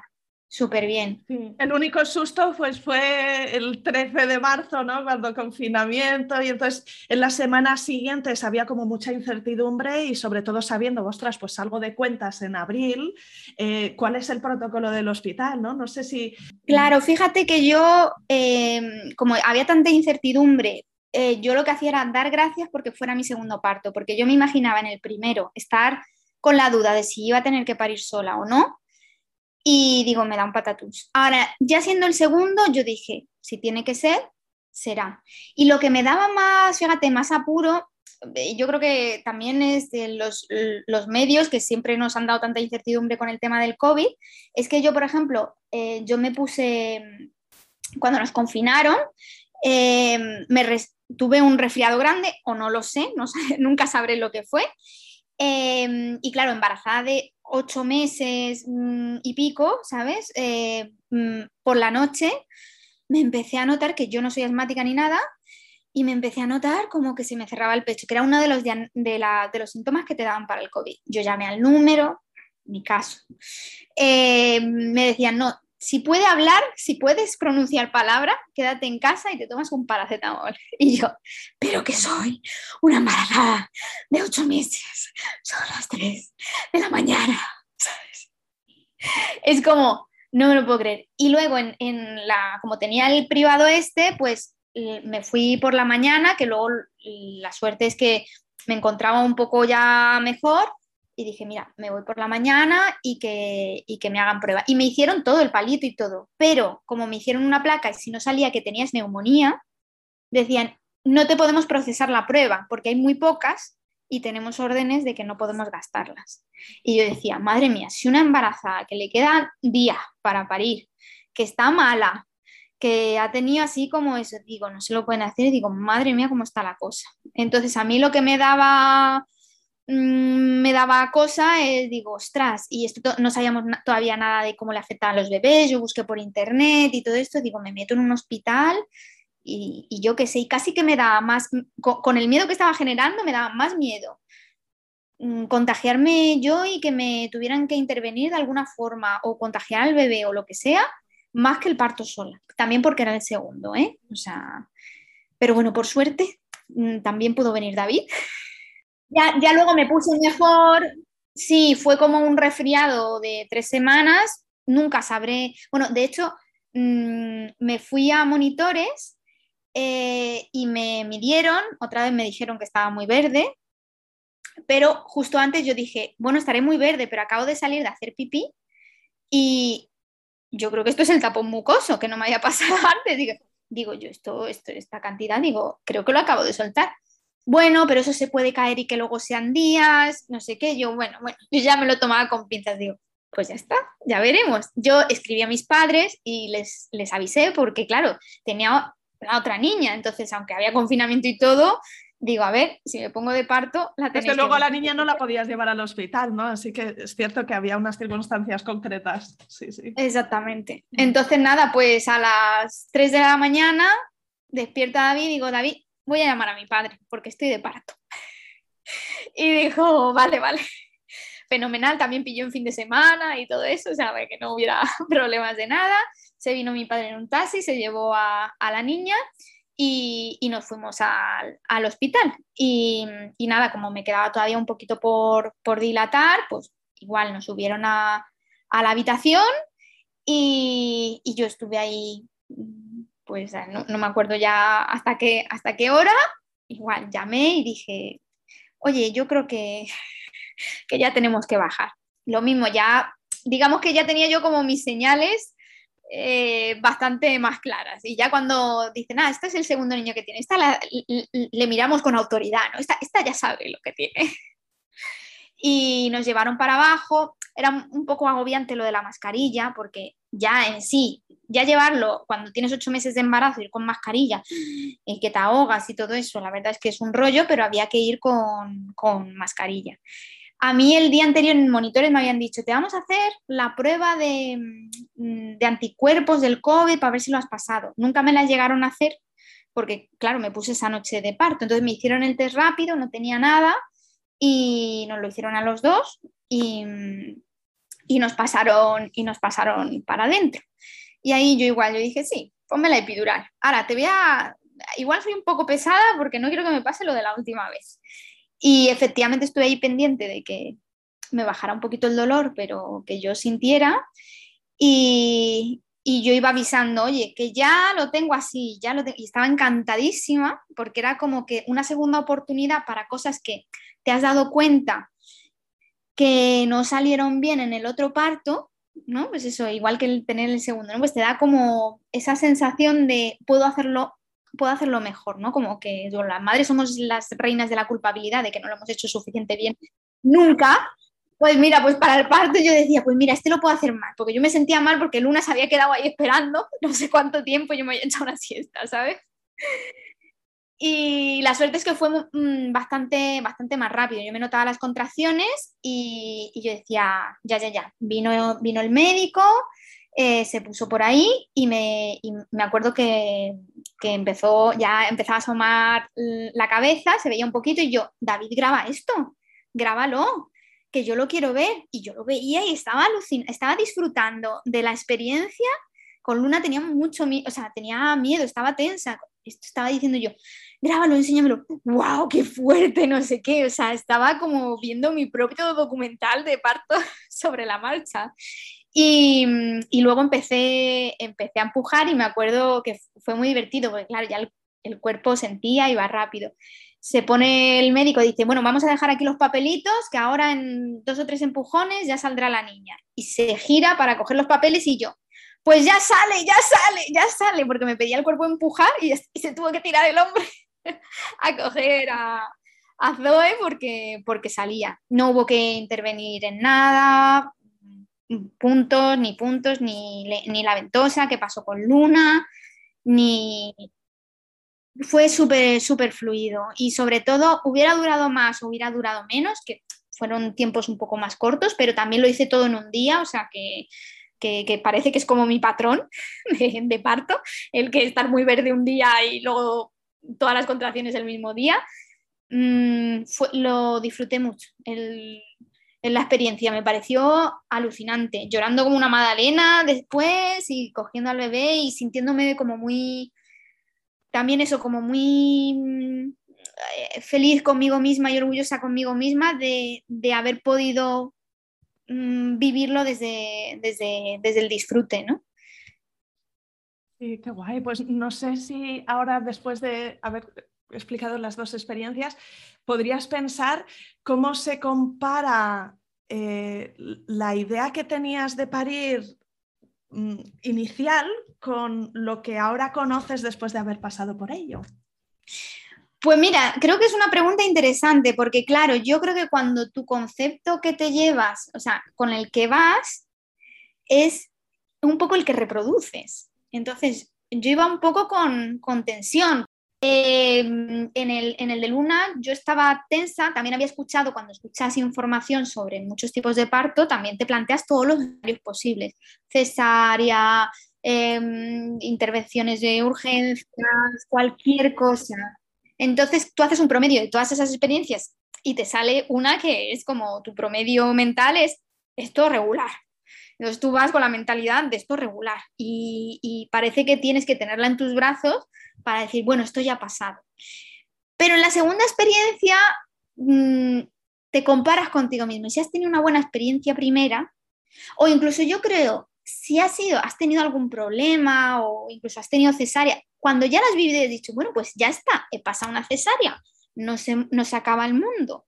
[0.52, 1.24] súper bien.
[1.58, 5.02] El único susto pues, fue el 13 de marzo, ¿no?
[5.02, 10.60] Cuando confinamiento y entonces en las semanas siguientes había como mucha incertidumbre y sobre todo
[10.60, 13.14] sabiendo, ostras, pues salgo de cuentas en abril,
[13.56, 15.72] eh, ¿cuál es el protocolo del hospital, no?
[15.72, 16.36] No sé si...
[16.66, 20.84] Claro, fíjate que yo, em, como había tanta incertidumbre,
[21.14, 24.26] eh, yo lo que hacía era dar gracias porque fuera mi segundo parto, porque yo
[24.26, 26.02] me imaginaba en el primero estar
[26.42, 28.81] con la duda de si iba a tener que parir sola o no,
[29.64, 31.10] y digo, me da un patatús.
[31.12, 34.20] Ahora, ya siendo el segundo, yo dije, si tiene que ser,
[34.70, 35.22] será.
[35.54, 37.88] Y lo que me daba más, fíjate, más apuro,
[38.34, 40.46] eh, yo creo que también es de los,
[40.86, 44.08] los medios que siempre nos han dado tanta incertidumbre con el tema del COVID,
[44.54, 47.02] es que yo, por ejemplo, eh, yo me puse,
[47.98, 48.96] cuando nos confinaron,
[49.64, 50.78] eh, me
[51.16, 53.24] tuve un resfriado grande, o no lo sé, no
[53.58, 54.62] nunca sabré lo que fue.
[56.22, 60.32] Y claro, embarazada de ocho meses mm, y pico, ¿sabes?
[60.34, 62.32] Eh, mm, por la noche
[63.08, 65.20] me empecé a notar que yo no soy asmática ni nada
[65.92, 68.40] y me empecé a notar como que se me cerraba el pecho, que era uno
[68.40, 70.96] de los, de, los síntomas que te daban para el COVID.
[71.04, 72.22] Yo llamé al número,
[72.64, 73.18] ni caso.
[73.94, 79.38] Eh, me decían, no, si puede hablar, si puedes pronunciar palabra, quédate en casa y
[79.38, 80.56] te tomas un paracetamol.
[80.78, 81.12] Y yo,
[81.58, 82.40] pero que soy
[82.80, 83.68] una embarazada
[84.08, 85.12] de ocho meses,
[85.42, 86.34] son las tres
[86.72, 87.36] de la mañana,
[89.42, 91.08] Es como, no me lo puedo creer.
[91.16, 96.36] Y luego, en la, como tenía el privado este, pues me fui por la mañana,
[96.36, 96.68] que luego
[97.02, 98.24] la suerte es que
[98.68, 100.72] me encontraba un poco ya mejor
[101.14, 104.64] y dije, mira, me voy por la mañana y que, que me hagan prueba.
[104.66, 107.94] Y me hicieron todo, el palito y todo, pero como me hicieron una placa y
[107.94, 109.62] si no salía que tenías neumonía,
[110.30, 115.14] decían, no te podemos procesar la prueba porque hay muy pocas y tenemos órdenes de
[115.14, 116.46] que no podemos gastarlas.
[116.82, 120.88] Y yo decía, madre mía, si una embarazada que le quedan días para parir,
[121.34, 122.26] que está mala,
[122.78, 126.28] que ha tenido así como eso, digo, no se lo pueden hacer, digo, madre mía,
[126.28, 127.08] cómo está la cosa.
[127.32, 129.26] Entonces a mí lo que me daba
[129.92, 134.78] me daba cosa, es, digo, ostras, y esto no sabíamos todavía nada de cómo le
[134.78, 138.12] afectaban los bebés, yo busqué por internet y todo esto, digo, me meto en un
[138.12, 138.76] hospital
[139.44, 141.48] y, yo qué sé, y casi que me da más,
[141.80, 144.20] con, el miedo que estaba generando, me daba más miedo
[145.18, 149.94] mm, contagiarme yo y que me tuvieran que intervenir de alguna forma o contagiar al
[149.94, 150.84] bebé o lo que sea,
[151.32, 153.98] más que el parto sola, también porque era el segundo, ¿eh?
[154.10, 154.68] O sea,
[155.38, 158.02] pero bueno, por suerte mm, también pudo venir David
[159.40, 160.86] ya, luego me puse mejor.
[161.34, 164.44] Sí, fue como un resfriado de tres semanas.
[164.66, 165.54] Nunca sabré.
[165.70, 166.32] Bueno, de hecho,
[166.74, 169.18] mm, me fui a monitores
[169.74, 171.62] eh, y me midieron.
[171.80, 173.54] Otra vez me dijeron que estaba muy verde.
[174.66, 178.14] Pero justo antes yo dije, bueno, estaré muy verde, pero acabo de salir de hacer
[178.16, 178.52] pipí
[179.30, 179.90] y
[180.50, 183.16] yo creo que esto es el tapón mucoso, que no me había pasado antes.
[183.16, 183.34] Digo,
[183.68, 186.92] digo yo, esto, esto, esta cantidad, digo, creo que lo acabo de soltar
[187.44, 190.94] bueno, pero eso se puede caer y que luego sean días, no sé qué, yo,
[190.94, 192.96] bueno, bueno, yo ya me lo tomaba con pinzas, digo,
[193.30, 193.76] pues ya está,
[194.06, 194.70] ya veremos.
[194.74, 199.94] Yo escribí a mis padres y les, les avisé porque, claro, tenía la otra niña,
[199.94, 201.80] entonces, aunque había confinamiento y todo,
[202.22, 205.04] digo, a ver, si me pongo de parto, la Desde luego a la niña no
[205.04, 206.44] la podías llevar al hospital, ¿no?
[206.44, 209.36] Así que es cierto que había unas circunstancias concretas.
[209.48, 209.92] Sí, sí.
[209.96, 210.84] Exactamente.
[210.92, 213.88] Entonces, nada, pues a las 3 de la mañana
[214.48, 217.94] despierta David y digo, David, voy a llamar a mi padre porque estoy de parto.
[219.34, 220.60] Y dijo, vale, vale.
[221.48, 224.80] Fenomenal, también pilló un fin de semana y todo eso, o sea, que no hubiera
[225.08, 225.96] problemas de nada.
[226.36, 229.14] Se vino mi padre en un taxi, se llevó a, la niña
[229.76, 232.34] y, nos fuimos al, hospital.
[232.54, 233.06] Y,
[233.40, 238.26] nada, como me quedaba todavía un poquito por, dilatar, pues igual nos subieron a,
[238.72, 239.44] la habitación
[240.24, 242.26] y, y, yo estuve ahí
[243.32, 243.50] pues
[243.88, 246.12] no, me acuerdo ya hasta qué, hasta qué hora,
[246.68, 248.20] igual llamé y dije,
[248.78, 249.86] oye, yo creo que,
[250.86, 251.92] que ya tenemos que bajar.
[252.26, 253.10] Lo mismo, ya,
[253.46, 255.56] digamos que ya tenía yo como mis señales
[256.10, 258.04] eh, bastante más claras.
[258.04, 262.02] Y ya cuando dicen, ah, este es el segundo niño que tiene, esta le miramos
[262.02, 262.80] con autoridad, ¿no?
[262.80, 264.12] Esta, esta ya sabe lo que tiene.
[265.64, 267.36] Y nos llevaron para abajo.
[267.54, 271.22] Era un poco agobiante lo de la mascarilla, porque ya en sí
[271.52, 274.42] ya llevarlo cuando tienes ocho meses de embarazo, ir con mascarilla
[275.04, 277.64] y que te ahogas y todo eso, la verdad es que es un rollo, pero
[277.64, 279.98] había que ir con, mascarilla.
[280.58, 283.74] A mí el día anterior en monitores me habían dicho, te vamos a hacer la
[283.76, 284.56] prueba de,
[285.16, 287.92] mm, de anticuerpos del COVID para ver si lo has pasado.
[287.96, 289.16] Nunca me la llegaron a hacer
[289.72, 291.64] porque, claro, me puse esa noche de parto.
[291.64, 293.74] Entonces me hicieron el test rápido, no tenía nada
[294.38, 296.84] y nos lo hicieron a los dos y,
[298.06, 300.62] y nos pasaron y nos pasaron para adentro.
[301.22, 303.46] Y ahí yo igual, yo dije, sí, ponme la epidural.
[303.60, 304.56] Ahora, te voy a...
[304.96, 307.68] Igual soy un poco pesada porque no quiero que me pase lo de la última
[307.70, 308.00] vez.
[308.58, 310.76] Y efectivamente estuve ahí pendiente de que
[311.30, 314.04] me bajara un poquito el dolor, pero que yo sintiera.
[314.76, 319.46] Y, y yo iba avisando, oye, que ya lo tengo así, ya lo y estaba
[319.46, 323.66] encantadísima porque era como que una segunda oportunidad para cosas que
[324.02, 325.11] te has dado cuenta
[326.14, 328.72] que no salieron bien en el otro parto
[329.06, 329.28] ¿no?
[329.30, 330.98] Pues eso, igual que el tener el segundo, ¿no?
[330.98, 334.14] Pues te da como esa sensación de puedo hacerlo,
[334.56, 335.52] puedo hacerlo mejor, ¿no?
[335.52, 338.88] Como que las madres somos las reinas de la culpabilidad de que no lo hemos
[338.88, 339.76] hecho suficiente bien
[340.22, 340.90] nunca.
[341.38, 344.12] Pues mira, pues para el parto yo decía, pues mira, este lo puedo hacer mal,
[344.16, 347.42] porque yo me sentía mal porque Luna se había quedado ahí esperando no sé cuánto
[347.42, 349.16] tiempo, yo me había echado una siesta, ¿sabes?
[350.84, 354.20] Y la suerte es que fue mm, bastante, bastante más rápido.
[354.20, 357.94] Yo me notaba las contracciones y, yo decía, ya, ya, ya.
[358.00, 359.42] Vino, vino el médico,
[360.16, 362.18] eh, se puso por ahí y me,
[362.50, 363.54] me acuerdo que,
[364.00, 368.50] que, empezó, ya empezaba a asomar la cabeza, se veía un poquito y yo, David,
[368.56, 369.36] graba esto,
[369.72, 370.50] grábalo.
[370.90, 371.84] que yo lo quiero ver.
[371.92, 373.06] Y yo lo veía y estaba
[373.46, 375.70] estaba disfrutando de la experiencia.
[376.22, 379.20] Con Luna tenía mucho miedo, o sea, tenía miedo, estaba tensa.
[379.44, 380.30] Esto estaba diciendo yo,
[380.82, 381.64] grábalo, enséñamelo.
[381.84, 382.28] ¡Wow!
[382.28, 383.06] ¡Qué fuerte!
[383.06, 383.64] No sé qué.
[383.64, 386.94] O sea, estaba como viendo mi propio documental de parto
[387.30, 388.34] sobre la marcha.
[388.92, 389.46] Y,
[389.88, 394.28] y, luego empecé, empecé a empujar y me acuerdo que fue muy divertido, porque claro,
[394.28, 394.52] ya el,
[394.82, 396.52] el cuerpo sentía y va rápido
[397.02, 400.52] se pone el médico y dice, bueno, vamos a dejar aquí los papelitos, que ahora
[400.52, 402.96] en dos o tres empujones ya saldrá la niña.
[403.16, 405.12] Y se gira para coger los papeles y yo,
[405.64, 409.52] pues ya sale, ya sale, ya sale, porque me pedía el cuerpo empujar y, se
[409.52, 410.44] tuvo que tirar el hombre
[411.42, 412.48] a coger a,
[412.98, 415.00] a Zoe porque, porque salía.
[415.08, 417.52] No hubo que intervenir en nada,
[418.58, 422.46] puntos, ni puntos, ni, ni la ventosa que pasó con Luna,
[423.04, 423.74] ni,
[425.00, 429.82] fue súper, súper fluido y sobre todo hubiera durado más o hubiera durado menos, que
[430.10, 433.24] fueron tiempos un poco más cortos, pero también lo hice todo en un día, o
[433.24, 433.86] sea que,
[434.82, 436.08] parece que es como mi patrón
[436.58, 437.40] de, parto,
[437.72, 439.92] el que estar muy verde un día y luego
[440.38, 441.76] todas las contracciones el mismo día.
[442.50, 443.22] Mm,
[443.54, 450.92] lo disfruté mucho, en la experiencia, me pareció alucinante, llorando como una magdalena después y
[450.92, 453.32] cogiendo al bebé y sintiéndome como muy
[454.32, 456.32] también eso, como muy mm,
[456.96, 460.02] eh, feliz conmigo misma y orgullosa conmigo misma de,
[460.34, 461.34] haber podido
[462.08, 465.44] mm, vivirlo desde, desde, desde, el disfrute, ¿no?
[467.22, 467.80] Sí, qué guay.
[467.80, 472.36] Pues no sé si ahora, después de haber explicado las dos experiencias,
[472.84, 473.86] podrías pensar
[474.24, 475.96] cómo se compara
[476.28, 476.94] eh,
[477.28, 479.38] la idea que tenías de parir
[480.12, 481.26] Mm, inicial
[481.58, 484.82] con lo que ahora conoces después de haber pasado por ello?
[486.20, 490.04] Pues mira, creo que es una pregunta interesante porque claro, yo creo que cuando tu
[490.04, 493.26] concepto que te llevas, o sea, con el que vas,
[494.04, 494.50] es
[495.00, 496.51] un poco el que reproduces.
[496.72, 499.66] Entonces, yo iba un poco con, tensión,
[500.04, 504.96] Em, en, el, en, el, de Luna yo estaba tensa, también había escuchado, cuando escuchas
[504.96, 509.14] información sobre muchos tipos de parto, también te planteas todos los escenarios posibles,
[509.48, 510.68] cesárea,
[511.04, 515.36] em, intervenciones de urgencias, cualquier cosa.
[515.98, 520.04] Entonces tú haces un promedio de todas esas experiencias y te sale una que es
[520.04, 521.80] como tu promedio mental es
[522.16, 522.90] esto regular.
[523.58, 527.86] Entonces tú vas con la mentalidad de esto regular y, parece que tienes que tenerla
[527.86, 528.66] en tus brazos
[529.02, 530.38] para decir, bueno, esto ya ha pasado.
[531.36, 532.76] Pero en la segunda experiencia
[533.36, 534.00] mm,
[534.50, 535.68] te comparas contigo mismo.
[535.70, 537.52] Si has tenido una buena experiencia primera,
[538.16, 542.72] o incluso yo creo, si has, sido, has tenido algún problema o incluso has tenido
[542.72, 545.90] cesárea, cuando ya las has vivido y has dicho, bueno, pues ya está, he pasado
[545.90, 546.62] una cesárea,
[546.94, 548.66] no se, no se acaba el mundo.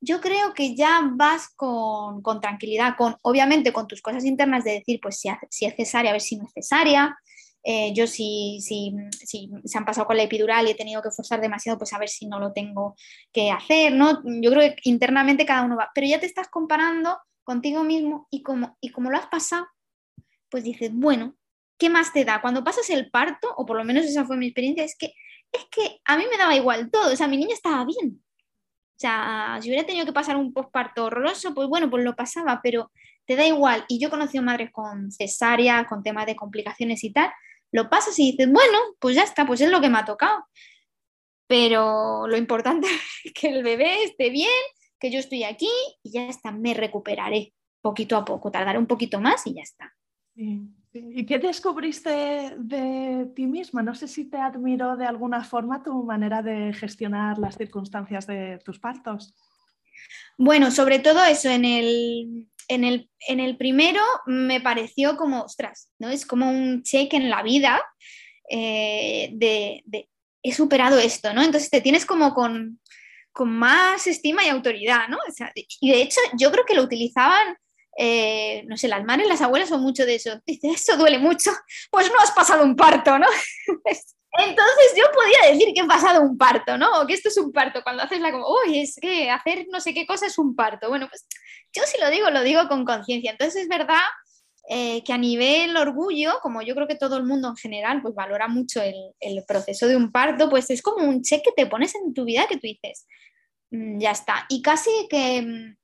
[0.00, 4.98] Yo creo que ya vas con, tranquilidad, con obviamente con tus cosas internas de decir,
[5.00, 7.18] pues si, si es cesárea, a ver si no es cesárea,
[7.62, 11.10] eh, yo si, si, si, se han pasado con la epidural y he tenido que
[11.10, 12.96] forzar demasiado, pues a ver si no lo tengo
[13.32, 14.22] que hacer, ¿no?
[14.24, 18.42] Yo creo que internamente cada uno va, pero ya te estás comparando contigo mismo y
[18.42, 19.66] como, y como lo has pasado,
[20.48, 21.36] pues dices, bueno,
[21.78, 22.40] ¿qué más te da?
[22.40, 25.12] Cuando pasas el parto, o por lo menos esa fue mi experiencia, es que,
[25.52, 28.22] es que a mí me daba igual todo, o sea, mi niña estaba bien.
[29.00, 32.60] O sea, si hubiera tenido que pasar un posparto horroroso, pues bueno, pues lo pasaba,
[32.62, 32.92] pero
[33.24, 33.86] te da igual.
[33.88, 37.32] Y yo he conocido madres con cesárea, con temas de complicaciones y tal,
[37.72, 40.44] lo pasas y dices, bueno, pues ya está, pues es lo que me ha tocado.
[41.46, 42.88] Pero lo importante
[43.24, 44.50] es que el bebé esté bien,
[44.98, 45.70] que yo estoy aquí
[46.02, 49.94] y ya está, me recuperaré poquito a poco, tardaré un poquito más y ya está.
[50.92, 53.82] ¿Y qué descubriste de ti misma?
[53.82, 58.58] No sé si te admiró de alguna forma tu manera de gestionar las circunstancias de
[58.64, 59.34] tus partos.
[60.36, 66.08] Bueno, sobre todo eso, en el, en el, primero me pareció como, ostras, ¿no?
[66.08, 67.80] Es como un cheque en la vida
[68.48, 69.84] eh, de,
[70.42, 71.42] he superado esto, ¿no?
[71.42, 72.80] Entonces te tienes como con,
[73.42, 75.16] más estima y autoridad, ¿no?
[75.80, 77.56] y de hecho yo creo que lo utilizaban,
[77.96, 80.40] eh, no sé, las madres, las abuelas son mucho de eso.
[80.46, 81.50] Dice, eso duele mucho,
[81.90, 83.26] pues no has pasado un parto, ¿no?
[84.32, 87.00] Entonces yo podía decir que he pasado un parto, ¿no?
[87.00, 89.80] O que esto es un parto, cuando haces la como, uy, es que hacer no
[89.80, 90.88] sé qué cosa es un parto.
[90.88, 91.26] Bueno, pues
[91.72, 93.32] yo si lo digo, lo digo con conciencia.
[93.32, 93.98] Entonces es verdad
[94.68, 98.14] eh, que a nivel orgullo, como yo creo que todo el mundo en general pues
[98.14, 101.94] valora mucho el, proceso de un parto, pues es como un cheque que te pones
[101.96, 103.06] en tu vida que tú dices,
[103.70, 104.46] mm, ya está.
[104.48, 105.74] Y casi que,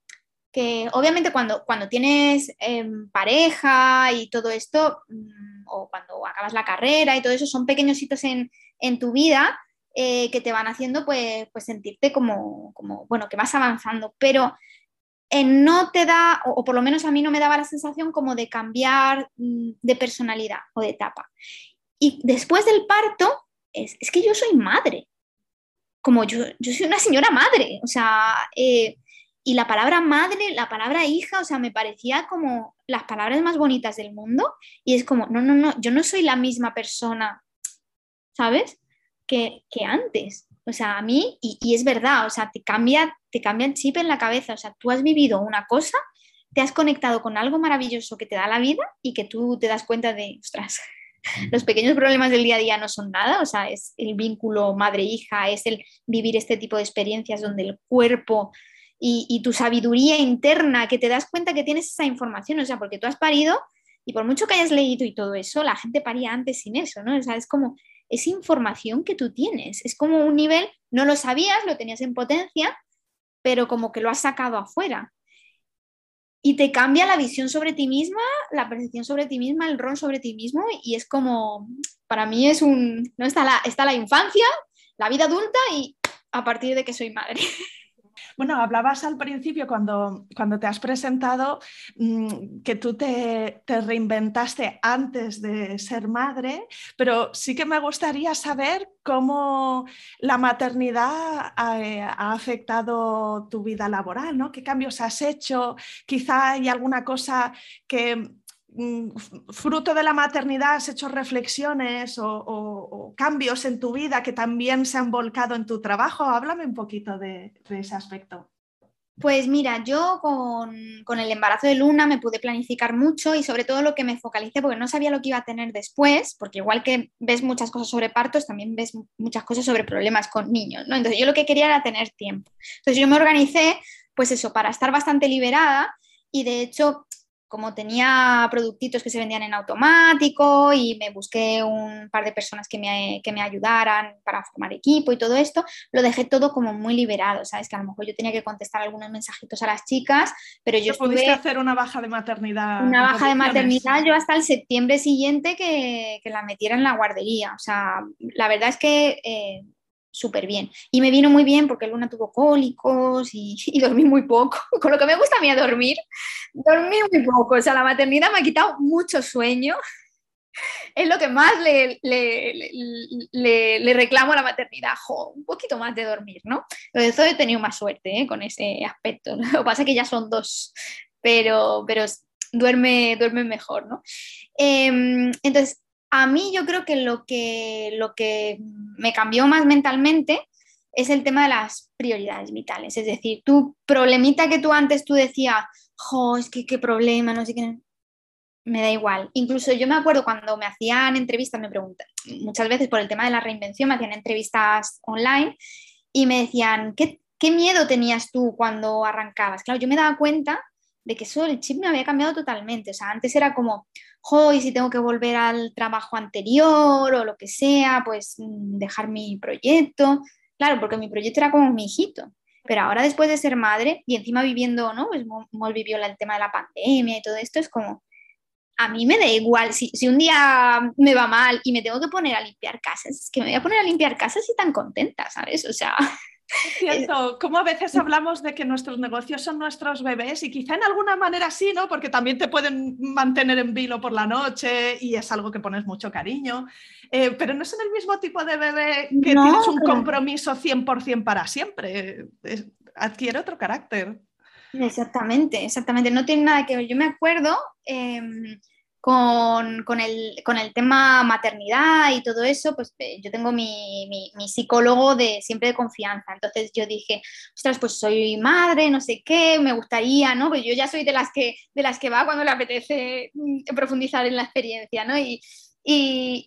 [0.93, 7.15] obviamente cuando, cuando tienes em, pareja y todo esto, mm, o cuando acabas la carrera
[7.15, 9.59] y todo eso, son pequeños hitos en, en tu vida
[9.95, 14.13] eh, que te van haciendo pues, pues sentirte como, como, bueno, que vas avanzando.
[14.19, 14.55] Pero
[15.29, 18.11] eh, no te da, o, por lo menos a mí no me daba la sensación
[18.11, 21.29] como de cambiar mm, de personalidad o de etapa.
[21.99, 25.07] Y después del parto, es, que yo soy madre,
[26.01, 28.97] como yo, yo soy una señora madre, o sea, eh,
[29.47, 33.57] y la palabra madre, la palabra hija, o sea, me parecía como las palabras más
[33.57, 37.41] bonitas del mundo y es como, no, no, no, yo no soy la misma persona,
[38.33, 38.77] ¿sabes?
[39.25, 40.49] Que, que antes.
[40.65, 43.95] O sea, a mí, y, es verdad, o sea, te cambia, te cambia el chip
[43.95, 45.97] en la cabeza, o sea, tú has vivido una cosa,
[46.53, 49.67] te has conectado con algo maravilloso que te da la vida y que tú te
[49.67, 50.77] das cuenta de, ostras,
[51.53, 54.75] los pequeños problemas del día a día no son nada, o sea, es el vínculo
[54.75, 58.51] madre-hija, es el vivir este tipo de experiencias donde el cuerpo
[58.99, 62.97] y, tu sabiduría interna, que te das cuenta que tienes esa información, o sea, porque
[62.97, 63.59] tú has parido
[64.05, 67.03] y por mucho que hayas leído y todo eso, la gente paría antes sin eso,
[67.03, 67.17] ¿no?
[67.17, 67.75] O sea, es como
[68.09, 72.13] esa información que tú tienes, es como un nivel, no lo sabías, lo tenías en
[72.13, 72.77] potencia,
[73.41, 75.13] pero como que lo has sacado afuera.
[76.41, 78.21] Y te cambia la visión sobre ti misma,
[78.51, 81.67] la percepción sobre ti misma, el rol sobre ti mismo, y es como,
[82.07, 84.45] para mí es un, no está está la infancia,
[84.97, 85.97] la vida adulta y
[86.31, 87.41] a partir de que soy madre.
[88.37, 91.59] Bueno, hablabas al principio cuando, cuando te has presentado
[91.95, 98.89] mm, que tú te, reinventaste antes de ser madre, pero sí que me gustaría saber
[99.01, 99.87] cómo
[100.19, 104.51] la maternidad ha, eh, ha, afectado tu vida laboral, ¿no?
[104.51, 105.75] ¿Qué cambios has hecho?
[106.05, 107.53] Quizá hay alguna cosa
[107.87, 108.35] que
[109.49, 114.97] fruto de la maternidad has hecho reflexiones o, cambios en tu vida que también se
[114.97, 116.23] han volcado en tu trabajo.
[116.23, 118.49] Háblame un poquito de, ese aspecto.
[119.19, 123.81] Pues mira, yo con, el embarazo de Luna me pude planificar mucho y sobre todo
[123.81, 126.83] lo que me focalicé, porque no sabía lo que iba a tener después, porque igual
[126.83, 130.95] que ves muchas cosas sobre partos, también ves muchas cosas sobre problemas con niños, ¿no?
[130.95, 132.51] Entonces yo lo que quería era tener tiempo.
[132.79, 133.79] Entonces yo me organicé,
[134.13, 135.95] pues eso, para estar bastante liberada
[136.31, 137.06] y de hecho
[137.47, 142.67] como tenía productitos que se vendían en automático y me busqué un par de personas
[142.67, 146.73] que me, que me, ayudaran para formar equipo y todo esto, lo dejé todo como
[146.73, 147.69] muy liberado, ¿sabes?
[147.69, 150.33] Que a lo mejor yo tenía que contestar algunos mensajitos a las chicas,
[150.63, 151.09] pero yo estuve...
[151.09, 152.83] Pudiste hacer una baja de maternidad.
[152.83, 156.95] Una baja de maternidad yo hasta el septiembre siguiente que, que, la metiera en la
[156.97, 157.53] guardería.
[157.55, 159.19] O sea, la verdad es que...
[159.23, 159.63] Eh,
[160.11, 160.69] súper bien.
[160.91, 164.57] Y me vino muy bien porque Luna tuvo cólicos y, y, dormí muy poco.
[164.81, 165.97] Con lo que me gusta a mí a dormir,
[166.53, 167.55] dormí muy poco.
[167.55, 169.75] O sea, la maternidad me ha quitado mucho sueño.
[170.95, 174.95] Es lo que más le, le, le, reclamo a la maternidad,
[175.35, 176.65] un poquito más de dormir, ¿no?
[176.91, 178.25] Entonces, he tenido más suerte ¿eh?
[178.25, 179.35] con ese aspecto.
[179.35, 180.73] Lo que pasa es que ya son dos,
[181.21, 182.05] pero, pero
[182.51, 184.01] duerme, duerme mejor, ¿no?
[184.57, 185.79] Em, entonces,
[186.09, 188.59] a mí yo creo que lo, que lo que
[188.97, 190.47] me cambió más mentalmente
[190.93, 192.97] es el tema de las prioridades vitales.
[192.97, 195.63] Es decir, tu problemita que tú antes tú decías,
[195.95, 197.77] jo, es que qué problema, no sé qué,
[198.65, 199.29] me da igual.
[199.33, 202.07] Incluso yo me acuerdo cuando me hacían entrevistas, me preguntan,
[202.41, 205.55] muchas veces por el tema de la reinvención, me hacían entrevistas online
[206.11, 209.63] y me decían, ¿qué, qué miedo tenías tú cuando arrancabas?
[209.63, 210.61] Claro, yo me daba cuenta
[211.05, 212.91] de que eso el chip me había cambiado totalmente.
[212.91, 213.87] O sea, antes era como,
[214.31, 219.07] hoy si tengo que volver al trabajo anterior o lo que sea, pues mm, dejar
[219.07, 220.21] mi proyecto.
[220.57, 222.31] Claro, porque mi proyecto era como mi hijito.
[222.63, 225.07] Pero ahora después de ser madre y encima viviendo, ¿no?
[225.07, 228.03] Pues hemos vivido el tema de la pandemia y todo esto, es como,
[228.77, 231.99] a mí me da igual, si, si, un día me va mal y me tengo
[231.99, 234.55] que poner a limpiar casas, es que me voy a poner a limpiar casas y
[234.55, 235.65] tan contenta, ¿sabes?
[235.65, 235.95] O sea,
[236.47, 240.75] es cierto, como a veces hablamos de que nuestros negocios son nuestros bebés y quizá
[240.75, 241.87] en alguna manera sí, ¿no?
[241.87, 245.85] Porque también te pueden mantener en vilo por la noche y es algo que pones
[245.85, 246.65] mucho cariño,
[247.11, 251.47] eh, pero no son el mismo tipo de bebé que tienes un compromiso 100% para
[251.47, 252.27] siempre,
[252.95, 254.19] adquiere otro carácter.
[254.73, 256.87] Exactamente, exactamente, no tiene nada que ver.
[256.87, 257.57] Yo me acuerdo...
[257.85, 258.59] Em,
[259.07, 265.69] con, el, tema maternidad y todo eso, pues eh, yo tengo mi, psicólogo de siempre
[265.69, 266.33] de confianza.
[266.33, 267.21] Entonces yo dije,
[267.55, 270.49] ostras, pues soy madre, no sé qué, me gustaría, ¿no?
[270.49, 273.73] Pues yo ya soy de las que, de las que va cuando le apetece mm,
[273.73, 275.17] profundizar en la experiencia, ¿no?
[275.17, 275.41] Y,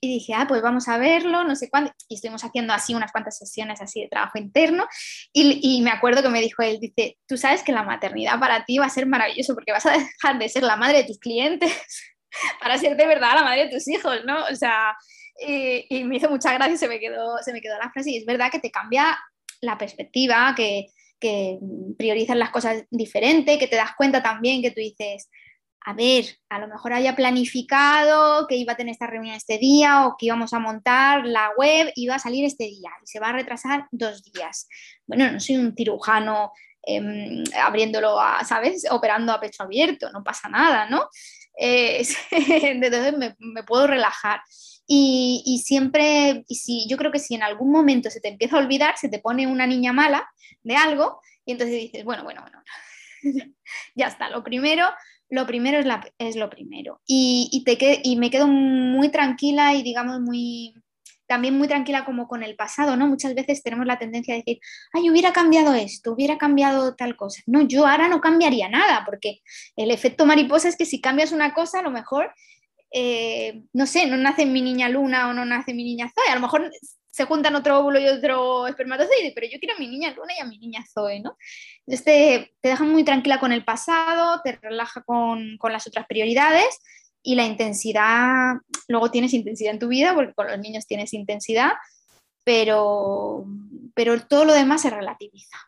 [0.03, 1.91] dije, ah, pues vamos a verlo, no sé cuándo.
[2.11, 4.87] Y estuvimos haciendo así unas cuantas sesiones así de trabajo interno.
[5.33, 8.67] Y, y, me acuerdo que me dijo él, dice, tú sabes que la maternidad para
[8.67, 11.19] ti va a ser maravilloso porque vas a dejar de ser la madre de tus
[11.19, 11.73] clientes
[12.61, 14.45] para ser de verdad la madre de tus hijos, ¿no?
[14.45, 14.97] O sea,
[15.39, 18.27] y, me hizo mucha gracia se me, quedó, se me quedó la frase y es
[18.27, 19.19] verdad que te cambia
[19.61, 20.87] la perspectiva, que,
[21.19, 21.59] que
[21.99, 25.29] priorizas las cosas diferente, que te das cuenta también que tú dices,
[25.83, 30.07] a ver, a lo mejor haya planificado que iba a tener esta reunión este día
[30.07, 33.29] o que íbamos a montar la web, iba a salir este día y se va
[33.29, 34.69] a retrasar dos días.
[35.07, 36.53] Bueno, no soy un cirujano
[36.83, 38.87] em, abriéndolo, a, ¿sabes?
[38.91, 41.09] Operando a pecho abierto, no pasa nada, ¿no?
[41.61, 44.41] Eh, entonces me, puedo relajar.
[44.87, 48.57] Y, y, siempre, y si, yo creo que si en algún momento se te empieza
[48.57, 50.29] a olvidar, se te pone una niña mala
[50.63, 52.63] de algo y entonces dices, bueno, bueno, bueno,
[53.95, 54.87] ya está, lo primero,
[55.29, 57.01] lo primero es, la, es lo primero.
[57.07, 60.75] Y, y, te, y me quedo muy tranquila y digamos muy,
[61.31, 63.07] también muy tranquila como con el pasado, ¿no?
[63.07, 64.59] Muchas veces tenemos la tendencia a decir,
[64.93, 67.41] ay, hubiera cambiado esto, hubiera cambiado tal cosa.
[67.47, 69.39] No, yo ahora no cambiaría nada, porque
[69.77, 72.35] el efecto mariposa es que si cambias una cosa, a lo mejor,
[72.93, 76.35] eh, no sé, no nace mi niña luna o no nace mi niña Zoe, a
[76.35, 76.69] lo mejor
[77.13, 80.41] se juntan otro óvulo y otro espermatozoide, pero yo quiero a mi niña luna y
[80.43, 81.37] a mi niña Zoe, ¿no?
[81.87, 86.07] Entonces te, te deja muy tranquila con el pasado, te relaja con, con las otras
[86.09, 86.81] prioridades
[87.23, 88.55] y la intensidad,
[88.89, 91.73] luego tienes intensidad en tu vida, porque con los niños tienes intensidad,
[92.45, 93.45] pero,
[93.95, 95.59] pero todo lo demás se relativiza.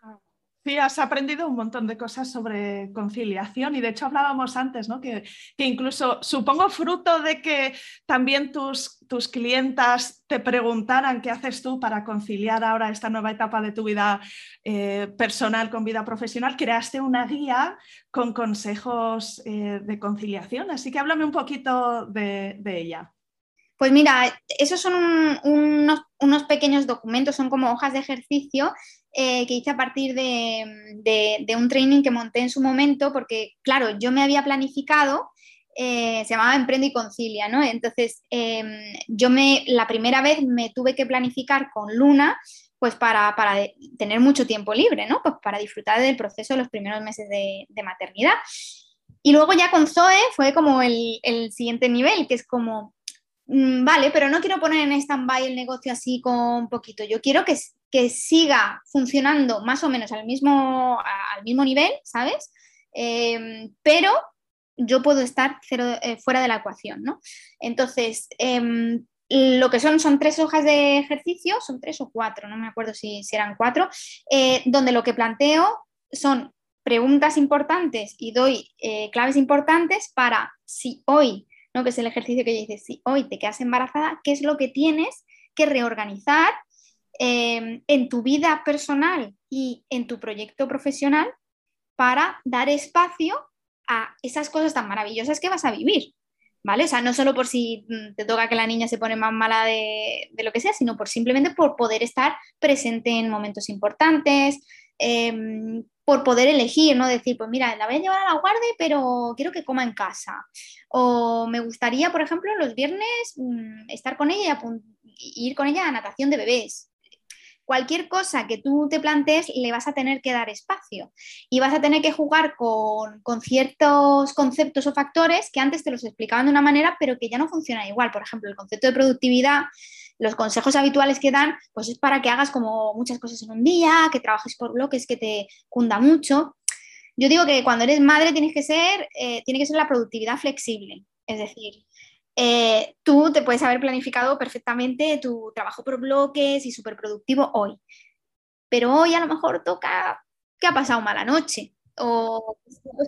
[0.65, 5.01] Sí, has aprendido un montón de cosas sobre conciliación y de hecho hablábamos antes, ¿no?
[5.01, 5.25] que,
[5.57, 7.75] incluso supongo fruto de que
[8.07, 13.61] también tus, tus clientas te preguntaran qué haces tú para conciliar ahora esta nueva etapa
[13.61, 14.21] de tu vida
[14.63, 17.77] eh, personal con vida profesional, creaste una guía
[18.13, 23.13] con consejos eh, de conciliación, así que háblame un poquito de, ella.
[23.77, 24.95] Pues mira, esos son
[25.43, 28.73] unos, unos pequeños documentos, son como hojas de ejercicio
[29.15, 33.99] eh, que hice a partir de, un training que monté en su momento, porque claro,
[33.99, 35.31] yo me había planificado,
[35.77, 37.63] eh, se llamaba Emprende y Concilia, ¿no?
[37.63, 38.67] Entonces, em,
[39.09, 42.39] yo me, la primera vez me tuve que planificar con Luna,
[42.79, 43.35] pues para,
[43.99, 45.21] tener mucho tiempo libre, ¿no?
[45.23, 48.35] Pues para disfrutar del proceso de los primeros meses de, maternidad.
[49.23, 52.95] Y luego ya con Zoe fue como el siguiente nivel, que es como,
[53.47, 57.45] mm, vale, pero no quiero poner en stand-by el negocio así con poquito, yo quiero
[57.45, 57.57] que,
[57.91, 62.53] que siga funcionando más o menos al mismo, al mismo nivel, ¿sabes?
[62.93, 64.11] Em, pero
[64.77, 67.21] yo puedo estar eh, fuera de la ecuación, ¿no?
[67.61, 72.57] Entonces, em, lo que son son tres hojas de ejercicio, son tres o cuatro, no
[72.57, 73.89] me acuerdo si, eran cuatro,
[74.31, 75.79] eh, donde lo que planteo
[76.11, 81.85] son preguntas importantes y doy eh, claves importantes para si hoy, ¿no?
[81.85, 84.57] que es el ejercicio que yo dice, si hoy te quedas embarazada, ¿qué es lo
[84.57, 86.53] que tienes que reorganizar
[87.19, 91.29] Em, en tu vida personal y en tu proyecto profesional
[91.95, 93.39] para dar espacio
[93.87, 96.15] a esas cosas tan maravillosas que vas a vivir.
[96.65, 96.85] ¿Vale?
[96.85, 99.33] O sea, no solo por si mm, te toca que la niña se pone más
[99.33, 104.59] mala de, lo que sea, sino por simplemente por poder estar presente en momentos importantes,
[104.99, 107.07] em, por poder elegir, ¿no?
[107.07, 109.93] Decir, pues mira, la voy a llevar a la guardia, pero quiero que coma en
[109.93, 110.47] casa.
[110.89, 114.61] O me gustaría, por ejemplo, los viernes mm, estar con ella
[115.19, 116.93] y ir con ella a natación de bebés
[117.65, 121.13] cualquier cosa que tú te plantees le vas a tener que dar espacio
[121.49, 126.05] y vas a tener que jugar con, ciertos conceptos o factores que antes te los
[126.05, 128.11] explicaban de una manera, pero que ya no funcionan igual.
[128.11, 129.63] Por ejemplo, el concepto de productividad,
[130.23, 133.65] los consejos habituales que dan, pues es para que hagas como muchas cosas en un
[133.65, 136.57] día, que trabajes por bloques, que te cunda mucho.
[137.17, 140.39] Yo digo que cuando eres madre tienes que ser, eh, tiene que ser la productividad
[140.39, 141.05] flexible.
[141.27, 141.85] Es decir,
[142.37, 147.77] eh, tú te puedes haber planificado perfectamente tu trabajo por bloques y súper productivo hoy.
[148.69, 150.25] Pero hoy a lo mejor toca
[150.61, 152.57] que ha pasado mala noche o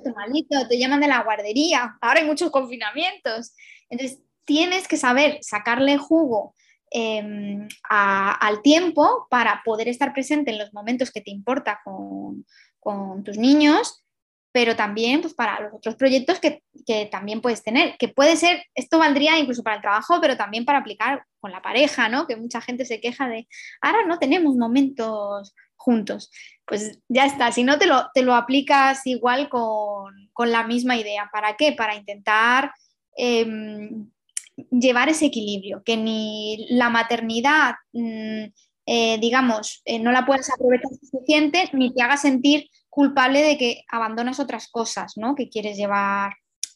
[0.02, 1.96] te malito, te llaman de la guardería.
[2.00, 3.54] Ahora hay muchos confinamientos.
[3.88, 6.56] Entonces tienes que saber sacarle jugo
[6.90, 12.44] em, al tiempo para poder estar presente en los momentos que te importa con,
[12.80, 14.04] con tus niños
[14.54, 16.62] pero también pues, para los otros proyectos que,
[17.10, 20.78] también puedes tener, que puede ser, esto valdría incluso para el trabajo, pero también para
[20.78, 22.28] aplicar con la pareja, ¿no?
[22.28, 23.48] Que mucha gente se queja de,
[23.80, 26.30] ahora no tenemos momentos juntos.
[26.66, 30.14] Pues ya está, si no te lo, te lo aplicas igual con,
[30.48, 31.28] la misma idea.
[31.32, 31.72] ¿Para qué?
[31.72, 32.72] Para intentar
[33.16, 34.08] em,
[34.70, 38.44] llevar ese equilibrio, que ni la maternidad, mm,
[38.86, 43.82] eh, digamos, eh, no la puedas aprovechar suficiente, ni te haga sentir culpable de que
[43.90, 45.34] abandonas otras cosas, ¿no?
[45.34, 46.32] Que quieres llevar,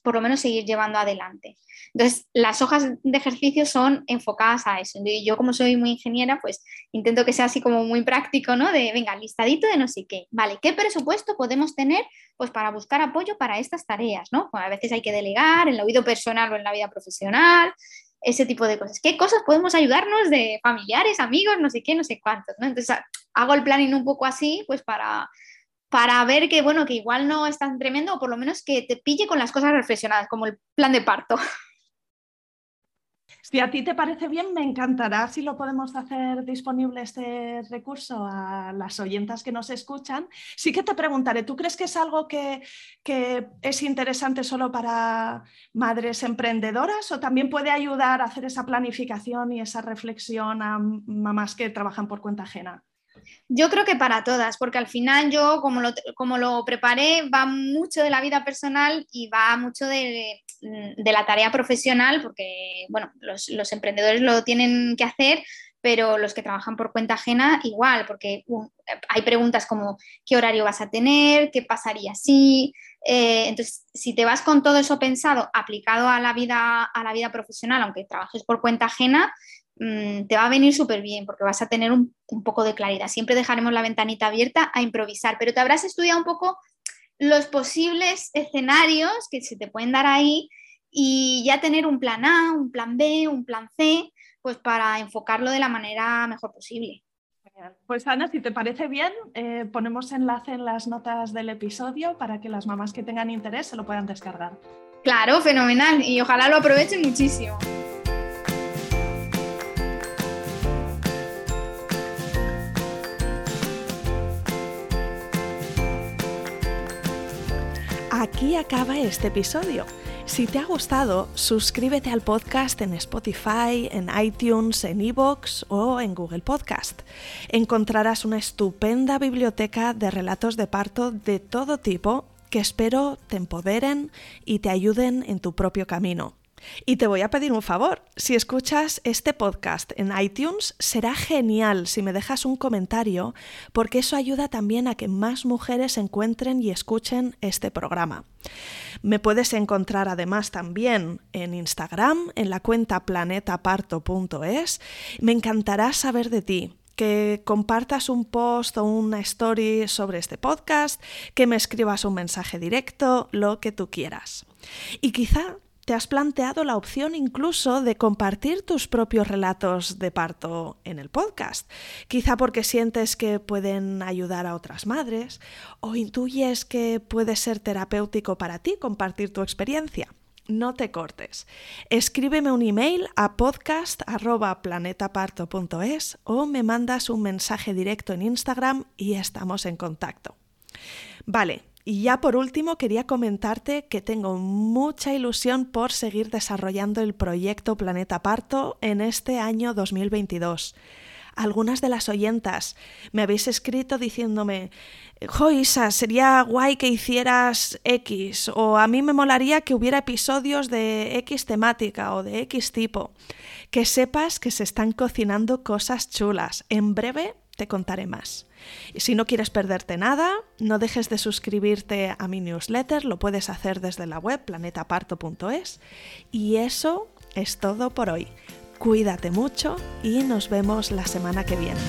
[0.08, 1.58] por lo menos seguir llevando adelante.
[1.92, 4.98] Entonces, las hojas de ejercicio son enfocadas a eso.
[5.22, 8.72] Yo, como soy muy ingeniera, pues intento que sea así como muy práctico, ¿no?
[8.72, 10.26] De, venga, listadito de no sé qué.
[10.30, 12.06] Vale, ¿qué presupuesto podemos tener
[12.38, 14.48] pues para buscar apoyo para estas tareas, ¿no?
[14.54, 17.74] a veces hay que delegar en la vida personal o en la vida profesional,
[18.22, 19.00] ese tipo de cosas.
[19.02, 22.66] ¿Qué cosas podemos ayudarnos de familiares, amigos, no sé qué, no sé cuántos, ¿no?
[22.66, 22.96] Entonces,
[23.34, 25.28] hago el planning un poco así, pues para
[25.88, 28.82] para ver que, bueno, que igual no es tan tremendo o por lo menos que
[28.82, 31.36] te pille con las cosas reflexionadas, como el plan de parto.
[33.42, 38.26] Si a ti te parece bien, me encantará si lo podemos hacer disponible este recurso
[38.26, 40.28] a las oyentas que nos escuchan.
[40.56, 42.62] Sí que te preguntaré, ¿tú crees que es algo que,
[43.62, 49.60] es interesante solo para madres emprendedoras o también puede ayudar a hacer esa planificación y
[49.62, 52.84] esa reflexión a mamás que trabajan por cuenta ajena?
[53.48, 57.46] Yo creo que para todas, porque al final yo, como lo, como lo preparé, va
[57.46, 63.12] mucho de la vida personal y va mucho de, de la tarea profesional, porque bueno,
[63.20, 65.42] los, los, emprendedores lo tienen que hacer,
[65.80, 68.44] pero los que trabajan por cuenta ajena igual, porque
[69.08, 69.96] hay preguntas como
[70.26, 72.72] qué horario vas a tener, qué pasaría si.
[73.04, 77.12] Eh, entonces, si te vas con todo eso pensado, aplicado a la vida, a la
[77.12, 79.32] vida profesional, aunque trabajes por cuenta ajena,
[79.80, 82.74] mm, te va a venir súper bien porque vas a tener un, un, poco de
[82.74, 83.08] claridad.
[83.08, 86.58] Siempre dejaremos la ventanita abierta a improvisar, pero te habrás estudiado un poco
[87.18, 90.48] los posibles escenarios que se te pueden dar ahí
[90.90, 95.50] y ya tener un plan A, un plan B, un plan C, pues para enfocarlo
[95.50, 97.02] de la manera mejor posible.
[97.86, 102.40] Pues Ana, si te parece bien, eh, ponemos enlace en las notas del episodio para
[102.40, 104.52] que las mamás que tengan interés se lo puedan descargar.
[105.02, 107.58] Claro, fenomenal y ojalá lo aprovechen muchísimo.
[118.38, 119.84] Aquí acaba este episodio.
[120.24, 126.14] Si te ha gustado, suscríbete al podcast en Spotify, en iTunes, en Evox o en
[126.14, 127.02] Google Podcast.
[127.48, 134.12] Encontrarás una estupenda biblioteca de relatos de parto de todo tipo que espero te empoderen
[134.44, 136.34] y te ayuden en tu propio camino.
[136.86, 141.86] Y te voy a pedir un favor, si escuchas este podcast en iTunes, será genial
[141.86, 143.34] si me dejas un comentario,
[143.72, 148.24] porque eso ayuda también a que más mujeres encuentren y escuchen este programa.
[149.02, 154.80] Me puedes encontrar además también en Instagram, en la cuenta planetaparto.es.
[155.20, 161.00] Me encantará saber de ti que compartas un post o una story sobre este podcast,
[161.34, 164.46] que me escribas un mensaje directo, lo que tú quieras.
[165.00, 165.58] Y quizá
[165.88, 171.08] te has planteado la opción incluso de compartir tus propios relatos de parto en el
[171.08, 171.66] podcast,
[172.08, 175.40] quizá porque sientes que pueden ayudar a otras madres
[175.80, 180.12] o intuyes que puede ser terapéutico para ti compartir tu experiencia.
[180.46, 181.46] No te cortes.
[181.88, 189.64] Escríbeme un email a podcast.planetaparto.es o me mandas un mensaje directo en Instagram y estamos
[189.64, 190.36] en contacto.
[191.24, 197.14] Vale, y ya por último quería comentarte que tengo mucha ilusión por seguir desarrollando el
[197.14, 200.74] proyecto Planeta Parto en este año 2022
[201.34, 202.76] algunas de las oyentas
[203.12, 204.70] me habéis escrito diciéndome,
[205.26, 210.68] jo Isa, sería guay que hicieras X, o a mí me molaría que hubiera episodios
[210.68, 213.12] de X temática o de X tipo.
[213.70, 216.64] Que sepas que se están cocinando cosas chulas.
[216.68, 218.46] En breve te contaré más.
[218.94, 223.50] Y si no quieres perderte nada, no dejes de suscribirte a mi newsletter, lo puedes
[223.50, 225.80] hacer desde la web planetaparto.es.
[226.30, 228.28] Y eso es todo por hoy.
[228.78, 231.80] Cuídate mucho y nos vemos la semana que viene.